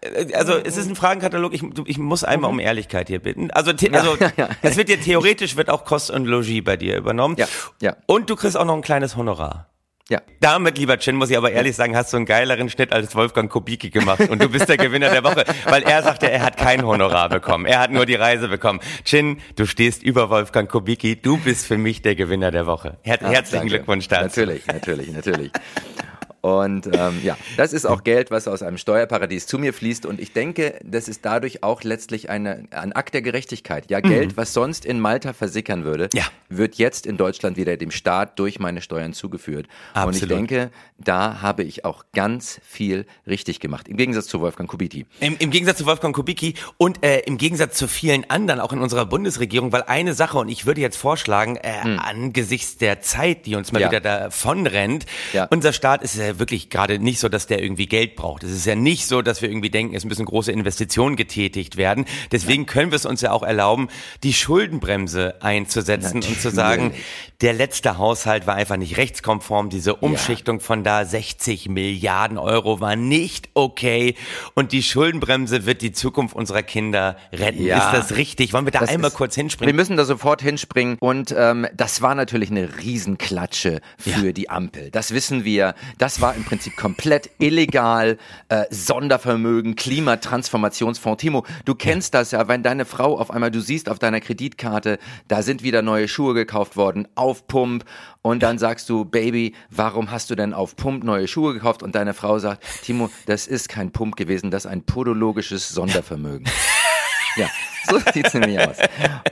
Äh, 0.00 0.34
also 0.34 0.54
es 0.54 0.76
ist 0.76 0.88
ein 0.88 0.96
Fragenkatalog, 0.96 1.52
ich, 1.52 1.62
ich 1.86 1.98
muss 1.98 2.24
einmal 2.24 2.50
um 2.50 2.58
Ehrlichkeit 2.58 3.08
hier 3.08 3.20
bitten. 3.20 3.50
Also, 3.50 3.72
also 3.72 4.16
ja, 4.16 4.16
ja, 4.18 4.32
ja. 4.36 4.48
es 4.62 4.76
wird 4.76 4.88
dir 4.88 5.00
theoretisch 5.00 5.56
wird 5.56 5.70
auch 5.70 5.84
Kost 5.84 6.10
und 6.10 6.26
Logis 6.26 6.64
bei 6.64 6.76
dir 6.76 6.96
übernommen. 6.96 7.36
Ja, 7.38 7.46
ja. 7.80 7.96
Und 8.06 8.30
du 8.30 8.36
kriegst 8.36 8.56
auch 8.56 8.64
noch 8.64 8.74
ein 8.74 8.82
kleines 8.82 9.16
Honorar. 9.16 9.68
Ja. 10.10 10.20
Damit, 10.40 10.76
lieber 10.76 10.98
Chin, 10.98 11.16
muss 11.16 11.30
ich 11.30 11.36
aber 11.38 11.52
ehrlich 11.52 11.74
sagen, 11.76 11.96
hast 11.96 12.12
du 12.12 12.18
einen 12.18 12.26
geileren 12.26 12.68
Schnitt 12.68 12.92
als 12.92 13.14
Wolfgang 13.16 13.50
Kubicki 13.50 13.88
gemacht. 13.88 14.28
Und 14.28 14.42
du 14.42 14.50
bist 14.50 14.68
der 14.68 14.76
Gewinner 14.76 15.08
der 15.08 15.24
Woche, 15.24 15.44
weil 15.64 15.82
er 15.82 16.02
sagte, 16.02 16.30
er 16.30 16.42
hat 16.42 16.58
kein 16.58 16.84
Honorar 16.84 17.30
bekommen. 17.30 17.64
Er 17.64 17.80
hat 17.80 17.90
nur 17.90 18.04
die 18.04 18.14
Reise 18.14 18.48
bekommen. 18.48 18.80
Chin, 19.04 19.38
du 19.56 19.64
stehst 19.64 20.02
über 20.02 20.28
Wolfgang 20.28 20.68
Kubicki. 20.70 21.16
Du 21.16 21.38
bist 21.38 21.64
für 21.64 21.78
mich 21.78 22.02
der 22.02 22.16
Gewinner 22.16 22.50
der 22.50 22.66
Woche. 22.66 22.98
Her 23.02 23.18
Ah, 23.22 23.28
herzlichen 23.30 23.60
danke. 23.62 23.76
Glückwunsch 23.76 24.08
dazu. 24.08 24.40
Natürlich, 24.40 24.66
natürlich, 24.66 25.10
natürlich. 25.12 25.52
Und 26.42 26.86
ähm, 26.92 27.20
ja, 27.24 27.38
das 27.56 27.72
ist 27.72 27.86
auch 27.86 28.04
Geld, 28.04 28.30
was 28.30 28.46
aus 28.48 28.62
einem 28.62 28.76
Steuerparadies 28.76 29.46
zu 29.46 29.58
mir 29.58 29.72
fließt. 29.72 30.04
Und 30.04 30.20
ich 30.20 30.34
denke, 30.34 30.74
das 30.84 31.08
ist 31.08 31.24
dadurch 31.24 31.62
auch 31.62 31.82
letztlich 31.82 32.28
eine, 32.28 32.64
ein 32.70 32.92
Akt 32.92 33.14
der 33.14 33.22
Gerechtigkeit. 33.22 33.90
Ja, 33.90 34.00
Geld, 34.00 34.36
was 34.36 34.52
sonst 34.52 34.84
in 34.84 35.00
Malta 35.00 35.32
versickern 35.32 35.84
würde, 35.86 36.10
Ja. 36.12 36.24
Wird 36.56 36.76
jetzt 36.76 37.06
in 37.06 37.16
Deutschland 37.16 37.56
wieder 37.56 37.76
dem 37.76 37.90
Staat 37.90 38.38
durch 38.38 38.58
meine 38.58 38.80
Steuern 38.80 39.12
zugeführt. 39.12 39.66
Und 39.94 40.14
ich 40.16 40.22
Absolut. 40.22 40.30
denke, 40.30 40.70
da 40.98 41.40
habe 41.42 41.62
ich 41.64 41.84
auch 41.84 42.04
ganz 42.14 42.60
viel 42.66 43.06
richtig 43.26 43.60
gemacht. 43.60 43.88
Im 43.88 43.96
Gegensatz 43.96 44.26
zu 44.26 44.40
Wolfgang 44.40 44.68
Kubicki. 44.68 45.06
Im, 45.20 45.36
Im 45.38 45.50
Gegensatz 45.50 45.78
zu 45.78 45.86
Wolfgang 45.86 46.14
Kubicki 46.14 46.54
und 46.76 47.04
äh, 47.04 47.20
im 47.20 47.38
Gegensatz 47.38 47.76
zu 47.76 47.88
vielen 47.88 48.28
anderen, 48.30 48.60
auch 48.60 48.72
in 48.72 48.80
unserer 48.80 49.06
Bundesregierung, 49.06 49.72
weil 49.72 49.82
eine 49.84 50.14
Sache, 50.14 50.38
und 50.38 50.48
ich 50.48 50.66
würde 50.66 50.80
jetzt 50.80 50.96
vorschlagen, 50.96 51.56
äh, 51.56 51.72
angesichts 51.98 52.76
der 52.78 53.00
Zeit, 53.00 53.46
die 53.46 53.54
uns 53.56 53.72
mal 53.72 53.78
Hm. 53.78 53.82
Ja. 53.84 53.90
wieder 53.90 54.00
davon 54.00 54.66
rennt, 54.66 55.04
Ja. 55.32 55.46
unser 55.50 55.72
Staat 55.72 56.02
ist 56.02 56.16
ja 56.16 56.38
wirklich 56.38 56.70
gerade 56.70 56.98
nicht 56.98 57.18
so, 57.20 57.28
dass 57.28 57.46
der 57.46 57.62
irgendwie 57.62 57.86
Geld 57.86 58.14
braucht. 58.16 58.44
Es 58.44 58.50
ist 58.50 58.64
ja 58.66 58.74
nicht 58.74 59.06
so, 59.06 59.20
dass 59.22 59.42
wir 59.42 59.48
irgendwie 59.50 59.70
denken, 59.70 59.94
es 59.94 60.04
müssen 60.04 60.24
große 60.24 60.52
Investitionen 60.52 61.16
getätigt 61.16 61.76
werden. 61.76 62.04
Deswegen 62.32 62.66
können 62.66 62.90
wir 62.92 62.96
es 62.96 63.04
uns 63.06 63.20
ja 63.20 63.32
auch 63.32 63.42
erlauben, 63.42 63.88
die 64.22 64.32
Schuldenbremse 64.32 65.42
einzusetzen 65.42 66.16
und 66.22 66.24
zu 66.50 66.54
sagen, 66.54 66.84
Natürlich. 66.88 67.04
der 67.40 67.52
letzte 67.54 67.98
Haushalt 67.98 68.46
war 68.46 68.54
einfach 68.54 68.76
nicht 68.76 68.96
rechtskonform. 68.96 69.70
Diese 69.70 69.94
Umschichtung 69.96 70.60
von 70.60 70.84
da 70.84 71.04
60 71.04 71.68
Milliarden 71.68 72.38
Euro 72.38 72.80
war 72.80 72.96
nicht 72.96 73.48
okay. 73.54 74.14
Und 74.54 74.72
die 74.72 74.82
Schuldenbremse 74.82 75.64
wird 75.66 75.82
die 75.82 75.92
Zukunft 75.92 76.34
unserer 76.36 76.62
Kinder 76.62 77.16
retten. 77.32 77.64
Ja. 77.64 77.78
Ist 77.78 78.10
das 78.10 78.16
richtig? 78.16 78.52
Wollen 78.52 78.66
wir 78.66 78.72
da 78.72 78.80
Das 78.80 78.90
einmal 78.90 79.08
ist- 79.10 79.16
kurz 79.16 79.36
Wir 79.36 79.42
hinspringen? 79.42 79.74
müssen 79.74 79.96
da 79.96 80.04
sofort 80.04 80.42
hinspringen 80.42 80.96
und 81.00 81.34
ähm, 81.36 81.66
das 81.74 82.02
war 82.02 82.14
natürlich 82.14 82.50
eine 82.50 82.78
Riesenklatsche 82.80 83.80
für 83.98 84.32
die 84.32 84.50
Ampel. 84.50 84.90
Das 84.90 85.12
wissen 85.14 85.44
wir. 85.44 85.74
Das 85.98 86.20
war 86.20 86.34
im 86.34 86.44
Prinzip 86.44 86.76
komplett 86.76 87.30
illegal. 87.38 88.18
Äh, 88.48 88.64
Sondervermögen, 88.70 89.76
Klimatransformationsfonds. 89.76 91.20
Timo, 91.20 91.44
du 91.64 91.74
kennst 91.74 92.14
das 92.14 92.30
ja, 92.32 92.48
wenn 92.48 92.62
deine 92.62 92.84
Frau 92.84 93.18
auf 93.18 93.30
einmal, 93.30 93.50
du 93.50 93.60
siehst 93.60 93.88
auf 93.88 93.98
deiner 93.98 94.20
Kreditkarte, 94.20 94.98
da 95.28 95.42
sind 95.42 95.62
wieder 95.62 95.82
neue 95.82 96.08
Schuhe 96.08 96.33
gekauft 96.34 96.76
worden, 96.76 97.08
auf 97.14 97.46
Pump. 97.46 97.84
Und 98.22 98.42
dann 98.42 98.58
sagst 98.58 98.88
du, 98.88 99.04
Baby, 99.04 99.54
warum 99.70 100.10
hast 100.10 100.30
du 100.30 100.34
denn 100.34 100.54
auf 100.54 100.76
Pump 100.76 101.04
neue 101.04 101.28
Schuhe 101.28 101.54
gekauft? 101.54 101.82
Und 101.82 101.94
deine 101.94 102.14
Frau 102.14 102.38
sagt, 102.38 102.62
Timo, 102.82 103.10
das 103.26 103.46
ist 103.46 103.68
kein 103.68 103.90
Pump 103.90 104.16
gewesen, 104.16 104.50
das 104.50 104.64
ist 104.64 104.70
ein 104.70 104.82
podologisches 104.82 105.68
Sondervermögen. 105.68 106.46
Ja, 107.36 107.50
so 107.90 107.98
sieht's 108.12 108.32
nämlich 108.32 108.60
aus. 108.60 108.76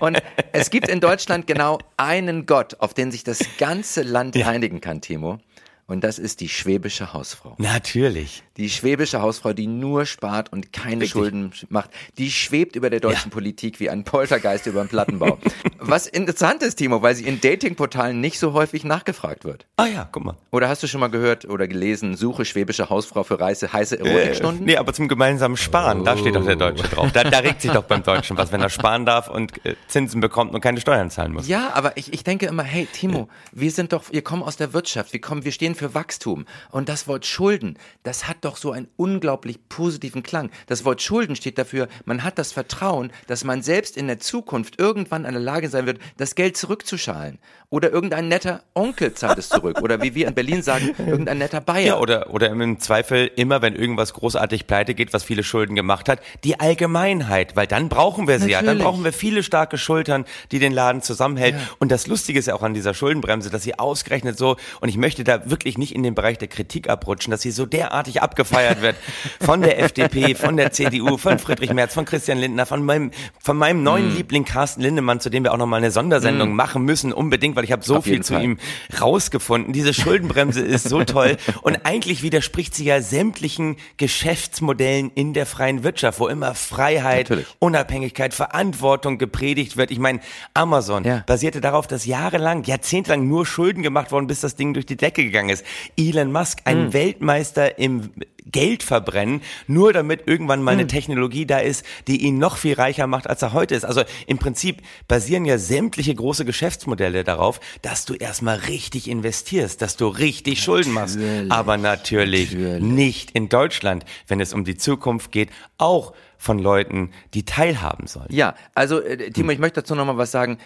Und 0.01 0.21
es 0.51 0.71
gibt 0.71 0.89
in 0.89 0.99
Deutschland 0.99 1.47
genau 1.47 1.79
einen 1.97 2.47
Gott, 2.47 2.75
auf 2.81 2.95
den 2.95 3.13
sich 3.13 3.23
das 3.23 3.39
ganze 3.59 4.03
Land 4.03 4.37
einigen 4.37 4.81
kann, 4.81 5.01
Timo. 5.01 5.39
Und 5.87 6.03
das 6.03 6.19
ist 6.19 6.41
die 6.41 6.49
schwäbische 6.49 7.13
Hausfrau. 7.13 7.55
Natürlich. 7.59 8.43
Die 8.57 8.69
schwäbische 8.69 9.23
Hausfrau, 9.23 9.53
die 9.53 9.67
nur 9.67 10.05
spart 10.05 10.53
und 10.53 10.73
keine 10.73 11.03
Richtig. 11.03 11.11
Schulden 11.11 11.53
macht, 11.69 11.91
die 12.19 12.31
schwebt 12.31 12.77
über 12.77 12.91
der 12.91 13.01
deutschen 13.01 13.31
Politik 13.31 13.81
wie 13.81 13.89
ein 13.89 14.05
Poltergeist 14.05 14.67
über 14.67 14.85
den 14.85 14.89
Plattenbau. 14.89 15.39
Was 15.79 16.07
interessant 16.07 16.63
ist, 16.63 16.77
Timo, 16.77 17.03
weil 17.03 17.15
sie 17.15 17.25
in 17.25 17.41
Datingportalen 17.41 18.21
nicht 18.21 18.39
so 18.39 18.53
häufig 18.53 18.85
nachgefragt 18.85 19.45
wird. 19.45 19.67
Ah 19.77 19.87
ja, 19.87 20.09
guck 20.11 20.25
mal. 20.25 20.37
Oder 20.51 20.69
hast 20.69 20.83
du 20.83 20.87
schon 20.87 21.01
mal 21.01 21.11
gehört 21.11 21.45
oder 21.45 21.67
gelesen, 21.67 22.15
suche 22.15 22.45
schwäbische 22.45 22.89
Hausfrau 22.89 23.25
für 23.25 23.41
reiße, 23.41 23.73
heiße 23.73 23.99
Erotikstunden? 23.99 24.65
nee, 24.65 24.77
aber 24.77 24.93
zum 24.93 25.09
gemeinsamen 25.09 25.57
Sparen, 25.57 26.05
da 26.05 26.17
steht 26.17 26.37
doch 26.37 26.45
der 26.45 26.57
Deutsche 26.57 26.85
drauf. 26.89 27.11
Da, 27.13 27.25
da 27.25 27.39
regt 27.39 27.63
sich 27.63 27.71
doch 27.71 27.85
beim 27.85 28.03
Deutschen 28.03 28.37
was, 28.37 28.53
wenn 28.53 28.61
er 28.61 28.71
sparen 28.71 29.07
darf 29.07 29.29
und 29.29 29.65
äh, 29.65 29.75
Zinsen 29.89 30.21
bekommt 30.21 30.55
und 30.55 30.61
keine 30.61 30.81
Steuern 30.81 31.11
zahlen 31.11 31.33
muss. 31.33 31.49
Ja, 31.49 31.71
aber 31.75 31.97
ich, 31.97 32.13
ich 32.13 32.23
denke 32.23 32.47
immer, 32.47 32.63
hey 32.63 32.87
Timo, 32.93 33.29
wir 33.51 33.71
sind 33.71 33.93
doch, 33.93 34.05
wir 34.11 34.23
kommen 34.23 34.43
aus 34.43 34.57
der 34.57 34.73
Wirtschaft, 34.73 35.13
wir 35.13 35.21
kommen, 35.21 35.45
wir 35.45 35.53
stehen 35.53 35.75
für 35.75 35.95
Wachstum. 35.95 36.45
Und 36.71 36.89
das 36.89 37.09
Wort 37.09 37.27
Schulden, 37.27 37.79
das 38.03 38.29
hat 38.29 38.42
doch 38.45 38.57
so 38.57 38.73
einen 38.73 38.89
unglaublich 38.97 39.69
positiven 39.69 40.23
Klang. 40.23 40.51
Das 40.67 40.85
Wort 40.85 41.03
Schulden 41.03 41.37
steht 41.37 41.59
dafür, 41.59 41.89
man 42.05 42.25
hat 42.25 42.39
das 42.39 42.53
Vertrauen, 42.53 43.13
dass 43.27 43.45
man 43.45 43.63
selbst 43.63 43.97
in 43.97 44.07
der 44.07 44.19
Zukunft 44.19 44.79
irgendwann 44.79 45.25
in 45.25 45.33
der 45.33 45.41
Lage 45.41 45.69
sein 45.69 45.87
wird, 45.87 46.01
das 46.17 46.35
Geld 46.35 46.57
zurückzuschalen. 46.57 47.39
Oder 47.73 47.91
irgendein 47.91 48.29
netter 48.29 48.63
Onkel 48.75 49.15
zahlt 49.15 49.39
es 49.39 49.49
zurück. 49.49 49.81
Oder 49.81 50.03
wie 50.03 50.15
wir 50.15 50.29
in 50.29 50.35
Berlin 50.35 50.63
sagen, 50.63 50.95
irgendein 50.99 51.39
netter 51.39 51.63
Bayer. 51.63 51.87
Ja, 51.87 51.99
oder, 51.99 52.29
oder 52.29 52.51
im 52.51 52.79
Zweifel 52.81 53.31
immer, 53.35 53.63
wenn 53.63 53.75
irgendwas 53.75 54.13
großartig 54.13 54.67
pleite 54.67 54.95
geht, 54.95 55.15
was 55.15 55.25
viele 55.25 55.43
Schulden 55.43 55.75
gemacht 55.75 56.11
hat, 56.11 56.21
die 56.45 56.61
Allgemeinheit, 56.61 57.57
weil 57.57 57.67
dann 57.67 57.89
brauchen 57.89 58.29
wir 58.29 58.41
sie 58.41 58.51
ja. 58.51 58.59
Dann 58.59 58.67
Natürlich. 58.67 58.85
brauchen 58.85 59.05
wir 59.05 59.13
viele 59.15 59.43
starke 59.43 59.79
Schultern, 59.79 60.27
die 60.51 60.59
den 60.59 60.73
Laden 60.73 61.01
zusammenhält. 61.01 61.55
Und 61.79 61.91
das 61.91 62.07
Lustige 62.07 62.39
ist 62.39 62.47
ja 62.47 62.55
auch 62.55 62.63
an 62.63 62.75
dieser 62.75 62.93
Schuldenbremse, 62.93 63.49
dass 63.49 63.63
sie 63.63 63.79
ausgerechnet 63.79 64.37
so, 64.37 64.57
und 64.81 64.91
ich 64.91 64.99
möchte 64.99 65.25
da 65.25 65.49
wirklich 65.49 65.79
nicht 65.79 65.95
in 65.95 66.03
den 66.03 66.15
Bereich 66.15 66.37
der 66.37 66.49
Kritik 66.49 66.91
abrutschen, 66.91 67.31
dass 67.31 67.41
sie 67.41 67.53
so 67.53 67.65
derartig 67.65 68.21
abgefeiert 68.33 68.81
wird 68.81 68.97
von 69.41 69.61
der 69.61 69.79
FDP, 69.81 70.35
von 70.35 70.57
der 70.57 70.73
CDU, 70.73 71.19
von 71.19 71.39
Friedrich 71.39 71.73
Merz, 71.75 71.93
von 71.93 72.05
Christian 72.07 72.39
Lindner, 72.39 72.65
von 72.65 72.83
meinem, 72.85 73.11
von 73.41 73.57
meinem 73.59 73.83
neuen 73.83 74.03
Mm. 74.13 74.17
Liebling 74.17 74.45
Carsten 74.45 74.81
Lindemann, 74.81 75.21
zu 75.21 75.29
dem 75.31 75.45
wir 75.45 75.53
auch 75.53 75.59
nochmal 75.59 75.79
eine 75.79 75.91
Sondersendung 75.91 76.55
machen 76.55 76.83
müssen, 76.85 77.13
unbedingt, 77.13 77.55
weil 77.57 77.65
ich 77.65 77.73
habe 77.73 77.85
so 77.85 77.97
Auf 77.99 78.05
viel 78.05 78.23
zu 78.23 78.35
Fall. 78.35 78.43
ihm 78.43 78.59
rausgefunden. 79.01 79.73
Diese 79.75 79.93
Schuldenbremse 79.95 80.61
ist 80.61 80.89
so 80.89 81.05
toll 81.05 81.37
und 81.63 81.85
eigentlich 81.85 82.23
widerspricht 82.23 82.75
sie 82.75 82.85
ja 82.85 83.01
sämtlichen 83.03 83.77
Geschäftsmodellen 83.99 85.11
in 85.15 85.35
der 85.35 85.45
freien 85.47 85.85
Wirtschaft, 85.85 86.19
wo 86.21 86.29
immer 86.29 86.55
Freiheit, 86.55 87.29
Natürlich. 87.29 87.47
Unabhängigkeit, 87.59 88.33
Verantwortung 88.35 89.19
gepredigt 89.19 89.77
wird. 89.77 89.91
Ich 89.91 89.99
meine, 89.99 90.21
Amazon 90.55 91.05
Ja. 91.05 91.23
basierte 91.27 91.61
darauf, 91.61 91.87
dass 91.87 92.07
jahrelang, 92.07 92.65
jahrzehntelang 92.65 93.29
nur 93.29 93.45
Schulden 93.47 93.83
gemacht 93.83 94.11
worden, 94.11 94.27
bis 94.27 94.41
das 94.41 94.57
Ding 94.57 94.73
durch 94.75 94.87
die 94.87 94.97
Decke 94.97 95.23
gegangen 95.23 95.51
ist. 95.51 95.65
Elon 95.99 96.33
Musk, 96.33 96.61
ein 96.65 96.87
Hm. 96.87 96.93
Weltmeister 96.95 97.79
im 97.79 98.11
Geld 98.45 98.83
verbrennen, 98.83 99.41
nur 99.67 99.93
damit 99.93 100.23
irgendwann 100.27 100.61
Hm. 100.61 100.65
mal 100.65 100.71
eine 100.73 100.87
Technologie 100.87 101.47
da 101.47 101.59
ist, 101.59 101.85
die 102.09 102.23
ihn 102.23 102.39
noch 102.39 102.57
viel 102.57 102.75
reicher 102.75 103.07
macht, 103.07 103.29
als 103.29 103.43
er 103.43 103.53
heute 103.53 103.75
ist. 103.75 103.85
Also 103.85 104.03
im 104.27 104.39
Prinzip 104.39 104.83
basieren 105.09 105.45
ja 105.45 105.59
sämtliche 105.59 106.15
große 106.15 106.45
Geschäftsmodelle 106.45 107.25
darauf, 107.25 107.61
dass 107.83 108.05
du 108.05 108.15
erstmal 108.15 108.57
richtig 108.59 109.09
investierst, 109.09 109.81
dass 109.83 109.97
du 109.97 110.09
richtig 110.09 110.63
Schulden 110.63 110.93
machst. 110.93 111.19
Aber 111.49 111.77
natürlich, 111.77 112.53
Natürlich. 112.53 112.83
nicht 112.83 113.31
in 113.33 113.49
Deutschland, 113.49 114.05
wenn 114.27 114.41
es 114.41 114.53
um 114.53 114.65
die 114.65 114.77
Zukunft 114.77 115.33
geht, 115.33 115.51
auch 115.79 116.13
von 116.39 116.59
Leuten, 116.59 117.11
die 117.35 117.45
teilhaben 117.45 118.07
sollen. 118.09 118.27
Ja, 118.31 118.55
also 118.75 119.01
äh, 119.01 119.31
Timo, 119.31 119.53
ich 119.53 119.59
möchte 119.61 119.81
dazu 119.81 119.95
nochmal 119.95 120.17
was 120.19 120.33
sagen. 120.33 120.59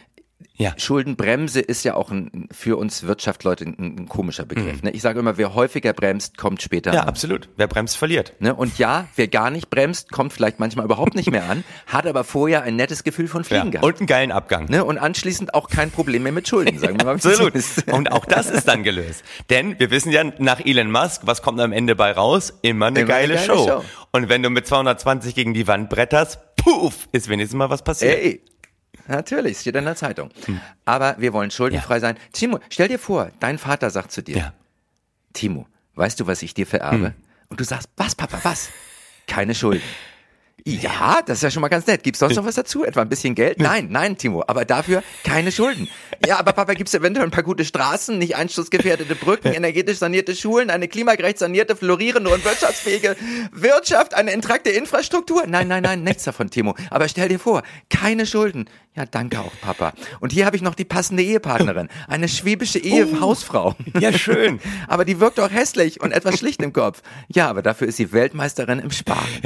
Ja. 0.59 0.75
Schuldenbremse 0.79 1.61
ist 1.61 1.83
ja 1.85 1.95
auch 1.95 2.11
ein, 2.11 2.49
für 2.51 2.77
uns 2.79 3.07
Wirtschaftsleute 3.07 3.65
ein, 3.65 3.97
ein 4.01 4.09
komischer 4.09 4.45
Begriff. 4.45 4.83
Ne? 4.83 4.91
Ich 4.91 5.01
sage 5.03 5.19
immer, 5.21 5.39
wer 5.39 5.55
häufiger 5.55 5.93
bremst, 5.95 6.37
kommt 6.37 6.61
später 6.63 6.93
Ja, 6.93 7.03
an. 7.03 7.09
absolut. 7.09 7.49
Wer 7.57 7.67
bremst, 7.67 7.97
verliert. 7.97 8.35
Ne? 8.39 8.55
Und 8.55 8.79
ja, 8.79 9.07
wer 9.17 9.29
gar 9.29 9.51
nicht 9.51 9.71
bremst, 9.71 10.13
kommt 10.13 10.33
vielleicht 10.35 10.59
manchmal 10.59 10.85
überhaupt 10.85 11.15
nicht 11.15 11.31
mehr 11.31 11.49
an, 11.49 11.65
hat 11.87 12.07
aber 12.07 12.25
vorher 12.25 12.63
ein 12.63 12.77
nettes 12.77 13.03
Gefühl 13.05 13.29
von 13.29 13.43
Ja. 13.43 13.49
Fliegen 13.49 13.71
gehabt. 13.71 13.85
Und 13.87 13.99
einen 13.99 14.07
geilen 14.07 14.33
Abgang. 14.33 14.67
Ne? 14.71 14.85
Und 14.85 14.99
anschließend 14.99 15.55
auch 15.55 15.69
kein 15.71 15.91
Problem 15.91 16.23
mehr 16.23 16.33
mit 16.33 16.49
Schulden, 16.49 16.79
sagen 16.79 16.99
wir 17.01 17.07
mal. 17.07 17.15
Absolut. 17.15 17.55
Und 17.91 18.13
auch 18.13 18.25
das 18.27 18.51
ist 18.51 18.69
dann 18.69 18.83
gelöst. 18.83 19.25
Denn 19.49 19.79
wir 19.79 19.91
wissen 19.91 20.11
ja, 20.13 20.25
nach 20.39 20.61
Elon 20.65 20.91
Musk, 20.91 21.23
was 21.25 21.41
kommt 21.43 21.61
am 21.61 21.73
Ende 21.73 21.97
bei 21.97 22.13
raus? 22.13 22.53
Immer 22.63 22.87
eine, 22.87 23.01
Immer 23.01 23.15
eine 23.15 23.27
geile, 23.29 23.35
geile 23.37 23.47
Show. 23.47 23.67
Show. 23.69 23.85
Und 24.13 24.29
wenn 24.29 24.43
du 24.43 24.51
mit 24.51 24.67
220 24.67 25.35
gegen 25.35 25.55
die 25.55 25.67
Wand 25.67 25.89
bretterst, 25.91 26.39
puff, 26.57 27.09
ist 27.13 27.29
wenigstens 27.29 27.57
mal 27.57 27.71
was 27.71 27.83
passiert. 27.83 28.19
Ey, 28.19 28.41
natürlich, 29.09 29.61
steht 29.61 29.77
in 29.77 29.85
der 29.85 29.97
Zeitung. 29.97 30.31
Aber 30.85 31.17
wir 31.19 31.33
wollen 31.33 31.51
schuldenfrei 31.51 32.01
sein. 32.01 32.17
Timo, 32.33 32.61
stell 32.71 32.89
dir 32.89 32.99
vor, 32.99 33.31
dein 33.41 33.59
Vater 33.59 33.91
sagt 33.91 34.13
zu 34.13 34.23
dir, 34.23 34.37
Ja. 34.37 34.47
Hm. 34.47 34.53
Timo, 35.33 35.67
weißt 35.95 36.19
du, 36.21 36.27
was 36.27 36.43
ich 36.43 36.55
dir 36.55 36.67
vererbe? 36.67 37.15
Und 37.49 37.61
du 37.61 37.65
sagst, 37.65 37.89
was, 37.97 38.15
Papa, 38.15 38.39
was? 38.43 38.71
Keine 39.27 39.55
Schulden. 39.55 39.83
Ja, 40.65 41.21
das 41.25 41.39
ist 41.39 41.43
ja 41.43 41.51
schon 41.53 41.61
mal 41.61 41.69
ganz 41.69 41.87
nett. 41.87 42.03
Gibt's 42.03 42.19
sonst 42.19 42.35
noch 42.35 42.45
was 42.45 42.57
dazu? 42.57 42.85
Etwa 42.85 43.03
ein 43.03 43.09
bisschen 43.09 43.37
Geld? 43.37 43.61
Nein, 43.61 43.87
nein, 43.91 44.19
Timo. 44.19 44.43
Aber 44.49 44.65
dafür 44.65 45.05
keine 45.23 45.53
Schulden. 45.53 45.89
Ja, 46.27 46.41
aber 46.41 46.53
Papa, 46.55 46.75
gibt's 46.75 46.93
eventuell 46.93 47.25
ein 47.25 47.31
paar 47.31 47.45
gute 47.45 47.65
Straßen, 47.65 48.19
nicht 48.19 48.35
einsturzgefährdete 48.35 49.15
Brücken, 49.15 49.53
energetisch 49.53 49.99
sanierte 49.99 50.35
Schulen, 50.35 50.71
eine 50.71 50.89
klimagerecht 50.89 51.39
sanierte, 51.39 51.77
florierende 51.77 52.31
und 52.31 52.45
wirtschaftsfähige 52.45 53.17
Wirtschaft, 53.53 54.15
eine 54.15 54.33
intrakte 54.33 54.71
Infrastruktur? 54.71 55.45
Nein, 55.47 55.69
nein, 55.69 55.85
nein, 55.85 56.03
nichts 56.03 56.25
davon, 56.25 56.51
Timo. 56.51 56.75
Aber 56.91 57.09
stell 57.09 57.29
dir 57.29 57.39
vor, 57.39 57.63
keine 57.89 58.27
Schulden. 58.27 58.69
Ja, 58.97 59.05
danke 59.07 59.39
auch, 59.39 59.53
Papa. 59.61 59.93
Und 60.19 60.33
hier 60.33 60.47
habe 60.47 60.57
ich 60.57 60.63
noch 60.63 60.75
die 60.75 60.87
passende 60.87 61.23
Ehepartnerin. 61.23 61.89
Eine 62.09 62.29
schwäbische 62.29 62.81
Ehehausfrau. 62.81 63.77
Ja, 64.01 64.13
schön. 64.13 64.59
aber 64.89 65.05
die 65.05 65.21
wirkt 65.21 65.39
auch 65.39 65.51
hässlich 65.51 66.01
und 66.01 66.11
etwas 66.11 66.39
schlicht 66.39 66.61
im 66.63 66.73
Kopf. 66.73 67.03
Ja, 67.29 67.49
aber 67.49 67.63
dafür 67.63 67.87
ist 67.87 67.99
sie 67.99 68.13
Weltmeisterin 68.13 68.81
im 68.81 68.91
Sparen. 68.91 69.43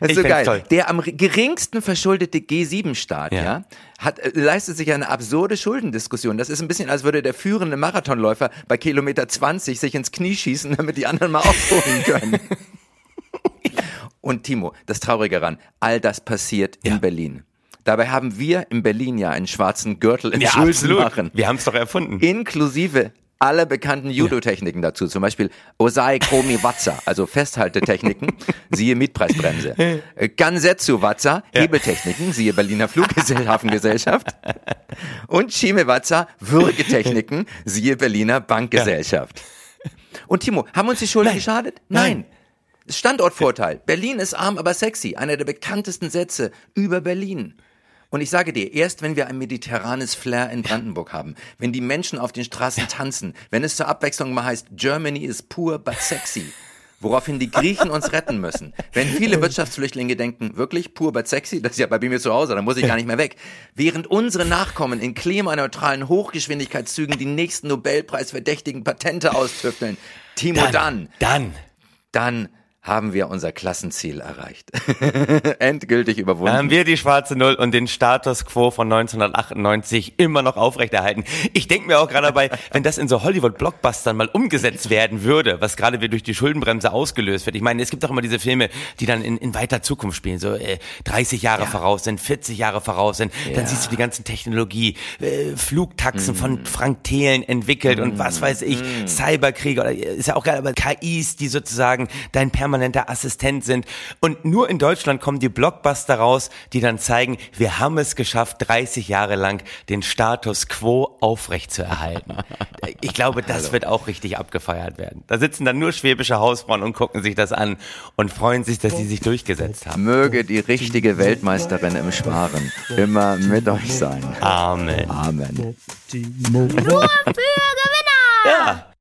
Das 0.00 0.10
ist 0.10 0.16
ich 0.16 0.22
so 0.22 0.28
geil. 0.28 0.44
Toll. 0.44 0.62
Der 0.70 0.88
am 0.88 1.00
geringsten 1.02 1.82
verschuldete 1.82 2.38
G7-Staat, 2.38 3.32
ja. 3.32 3.42
ja, 3.42 3.64
hat, 3.98 4.20
leistet 4.34 4.76
sich 4.76 4.92
eine 4.92 5.08
absurde 5.08 5.56
Schuldendiskussion. 5.56 6.38
Das 6.38 6.48
ist 6.48 6.60
ein 6.60 6.68
bisschen, 6.68 6.90
als 6.90 7.04
würde 7.04 7.22
der 7.22 7.34
führende 7.34 7.76
Marathonläufer 7.76 8.50
bei 8.68 8.76
Kilometer 8.76 9.28
20 9.28 9.78
sich 9.78 9.94
ins 9.94 10.10
Knie 10.12 10.34
schießen, 10.34 10.76
damit 10.76 10.96
die 10.96 11.06
anderen 11.06 11.32
mal 11.32 11.40
aufholen 11.40 12.02
können. 12.04 12.40
Und 14.20 14.44
Timo, 14.44 14.72
das 14.86 15.00
Traurige 15.00 15.40
daran, 15.40 15.58
all 15.80 16.00
das 16.00 16.20
passiert 16.20 16.78
in 16.84 17.00
Berlin. 17.00 17.42
Dabei 17.84 18.08
haben 18.08 18.38
wir 18.38 18.70
in 18.70 18.84
Berlin 18.84 19.18
ja 19.18 19.30
einen 19.30 19.48
schwarzen 19.48 19.98
Gürtel 19.98 20.32
im 20.32 20.40
ja, 20.40 20.50
Schuldenmachen. 20.50 21.32
Wir 21.34 21.48
haben 21.48 21.56
es 21.56 21.64
doch 21.64 21.74
erfunden. 21.74 22.20
Inklusive 22.20 23.12
alle 23.42 23.66
bekannten 23.66 24.08
Judo-Techniken 24.08 24.82
dazu, 24.82 25.08
zum 25.08 25.20
Beispiel 25.20 25.50
Osai 25.76 26.20
Komi 26.20 26.62
Watza, 26.62 26.96
also 27.06 27.26
Festhaltetechniken, 27.26 28.28
siehe 28.70 28.94
Mietpreisbremse. 28.94 30.00
Gansetsu 30.36 31.02
Watza, 31.02 31.42
Hebeltechniken, 31.52 32.32
siehe 32.32 32.52
Berliner 32.52 32.86
Flughafengesellschaft. 32.86 34.28
Und 35.26 35.52
Shime 35.52 35.88
Watza, 35.88 36.28
Würgetechniken, 36.38 37.46
siehe 37.64 37.96
Berliner 37.96 38.40
Bankgesellschaft. 38.40 39.42
Und 40.28 40.44
Timo, 40.44 40.66
haben 40.72 40.88
uns 40.88 41.00
die 41.00 41.08
Schulden 41.08 41.30
Nein. 41.30 41.36
geschadet? 41.36 41.82
Nein. 41.88 42.12
Nein. 42.18 42.24
Standortvorteil. 42.88 43.80
Berlin 43.86 44.20
ist 44.20 44.34
arm, 44.34 44.56
aber 44.56 44.74
sexy. 44.74 45.16
Einer 45.16 45.36
der 45.36 45.44
bekanntesten 45.44 46.10
Sätze 46.10 46.52
über 46.74 47.00
Berlin. 47.00 47.54
Und 48.12 48.20
ich 48.20 48.28
sage 48.28 48.52
dir, 48.52 48.74
erst 48.74 49.00
wenn 49.00 49.16
wir 49.16 49.26
ein 49.26 49.38
mediterranes 49.38 50.14
Flair 50.14 50.50
in 50.50 50.60
Brandenburg 50.60 51.14
haben, 51.14 51.34
wenn 51.56 51.72
die 51.72 51.80
Menschen 51.80 52.18
auf 52.18 52.30
den 52.30 52.44
Straßen 52.44 52.86
tanzen, 52.86 53.32
wenn 53.50 53.64
es 53.64 53.76
zur 53.76 53.88
Abwechslung 53.88 54.34
mal 54.34 54.44
heißt, 54.44 54.66
Germany 54.72 55.20
is 55.24 55.42
poor 55.42 55.78
but 55.78 55.96
sexy, 55.98 56.52
woraufhin 57.00 57.38
die 57.38 57.50
Griechen 57.50 57.88
uns 57.88 58.12
retten 58.12 58.38
müssen. 58.38 58.74
Wenn 58.92 59.08
viele 59.08 59.40
Wirtschaftsflüchtlinge 59.40 60.14
denken, 60.14 60.58
wirklich 60.58 60.92
pur 60.92 61.14
but 61.14 61.26
sexy, 61.26 61.62
das 61.62 61.72
ist 61.72 61.78
ja 61.78 61.86
bei 61.86 61.98
mir 62.00 62.20
zu 62.20 62.34
Hause, 62.34 62.54
da 62.54 62.60
muss 62.60 62.76
ich 62.76 62.86
gar 62.86 62.96
nicht 62.96 63.06
mehr 63.06 63.16
weg. 63.16 63.36
Während 63.74 64.06
unsere 64.08 64.44
Nachkommen 64.44 65.00
in 65.00 65.14
klimaneutralen 65.14 66.06
Hochgeschwindigkeitszügen 66.06 67.16
die 67.16 67.24
nächsten 67.24 67.68
Nobelpreisverdächtigen 67.68 68.84
Patente 68.84 69.34
austüfteln, 69.34 69.96
Timo, 70.34 70.60
dann, 70.70 71.08
dann, 71.18 71.54
dann, 72.12 72.42
dann 72.44 72.48
haben 72.82 73.12
wir 73.12 73.30
unser 73.30 73.52
Klassenziel 73.52 74.20
erreicht. 74.20 74.72
Endgültig 75.60 76.18
überwunden. 76.18 76.52
Haben 76.52 76.70
wir 76.70 76.82
die 76.82 76.96
schwarze 76.96 77.36
Null 77.36 77.54
und 77.54 77.72
den 77.72 77.86
Status 77.86 78.44
quo 78.44 78.72
von 78.72 78.92
1998 78.92 80.14
immer 80.16 80.42
noch 80.42 80.56
aufrechterhalten. 80.56 81.22
Ich 81.52 81.68
denke 81.68 81.86
mir 81.86 82.00
auch 82.00 82.08
gerade 82.08 82.26
dabei, 82.26 82.50
wenn 82.72 82.82
das 82.82 82.98
in 82.98 83.06
so 83.06 83.22
Hollywood-Blockbustern 83.22 84.16
mal 84.16 84.26
umgesetzt 84.26 84.90
werden 84.90 85.22
würde, 85.22 85.60
was 85.60 85.76
gerade 85.76 86.00
wieder 86.00 86.08
durch 86.08 86.24
die 86.24 86.34
Schuldenbremse 86.34 86.92
ausgelöst 86.92 87.46
wird. 87.46 87.54
Ich 87.54 87.62
meine, 87.62 87.80
es 87.82 87.90
gibt 87.90 88.04
auch 88.04 88.10
immer 88.10 88.20
diese 88.20 88.40
Filme, 88.40 88.68
die 88.98 89.06
dann 89.06 89.22
in, 89.22 89.38
in 89.38 89.54
weiter 89.54 89.82
Zukunft 89.82 90.16
spielen, 90.16 90.40
so 90.40 90.54
äh, 90.54 90.78
30 91.04 91.40
Jahre 91.40 91.62
ja. 91.62 91.68
voraus 91.68 92.02
sind, 92.02 92.20
40 92.20 92.58
Jahre 92.58 92.80
voraus 92.80 93.16
sind. 93.16 93.32
Ja. 93.48 93.54
Dann 93.54 93.66
siehst 93.68 93.86
du 93.86 93.90
die 93.90 93.96
ganzen 93.96 94.24
Technologie, 94.24 94.96
äh, 95.20 95.56
Flugtaxen 95.56 96.34
mm. 96.34 96.36
von 96.36 96.64
Frank 96.66 97.04
Thelen 97.04 97.44
entwickelt 97.44 98.00
mm. 98.00 98.02
und 98.02 98.18
was 98.18 98.40
weiß 98.40 98.62
ich, 98.62 98.82
mm. 98.82 99.06
Cyberkriege 99.06 99.80
oder 99.80 99.92
ist 99.92 100.26
ja 100.26 100.34
auch 100.34 100.42
geil, 100.42 100.58
aber 100.58 100.72
KIs, 100.72 101.36
die 101.36 101.46
sozusagen 101.46 102.08
dein 102.32 102.50
permanent 102.50 102.71
permanenter 102.72 103.10
Assistent 103.10 103.64
sind. 103.64 103.84
Und 104.20 104.44
nur 104.46 104.70
in 104.70 104.78
Deutschland 104.78 105.20
kommen 105.20 105.38
die 105.38 105.50
Blockbuster 105.50 106.14
raus, 106.14 106.48
die 106.72 106.80
dann 106.80 106.98
zeigen, 106.98 107.36
wir 107.56 107.78
haben 107.78 107.98
es 107.98 108.16
geschafft, 108.16 108.66
30 108.66 109.08
Jahre 109.08 109.36
lang 109.36 109.62
den 109.90 110.02
Status 110.02 110.68
quo 110.68 111.16
aufrechtzuerhalten. 111.20 112.36
Ich 113.00 113.14
glaube, 113.14 113.42
das 113.42 113.64
Hallo. 113.64 113.72
wird 113.72 113.86
auch 113.86 114.06
richtig 114.08 114.38
abgefeiert 114.38 114.98
werden. 114.98 115.22
Da 115.28 115.38
sitzen 115.38 115.64
dann 115.64 115.78
nur 115.78 115.92
schwäbische 115.92 116.38
Hausfrauen 116.38 116.82
und 116.82 116.94
gucken 116.94 117.22
sich 117.22 117.36
das 117.36 117.52
an 117.52 117.76
und 118.16 118.32
freuen 118.32 118.64
sich, 118.64 118.80
dass 118.80 118.96
sie 118.96 119.06
sich 119.06 119.20
durchgesetzt 119.20 119.86
haben. 119.86 120.02
Möge 120.02 120.44
die 120.44 120.58
richtige 120.58 121.16
Weltmeisterin 121.16 121.94
im 121.94 122.10
Sparen 122.10 122.72
immer 122.96 123.36
mit 123.36 123.68
euch 123.68 123.92
sein. 123.94 124.22
Amen. 124.40 125.08
Amen. 125.08 125.76
Nur 126.50 126.68
für 126.68 126.74
Gewinner! 127.24 128.44
Ja. 128.44 128.91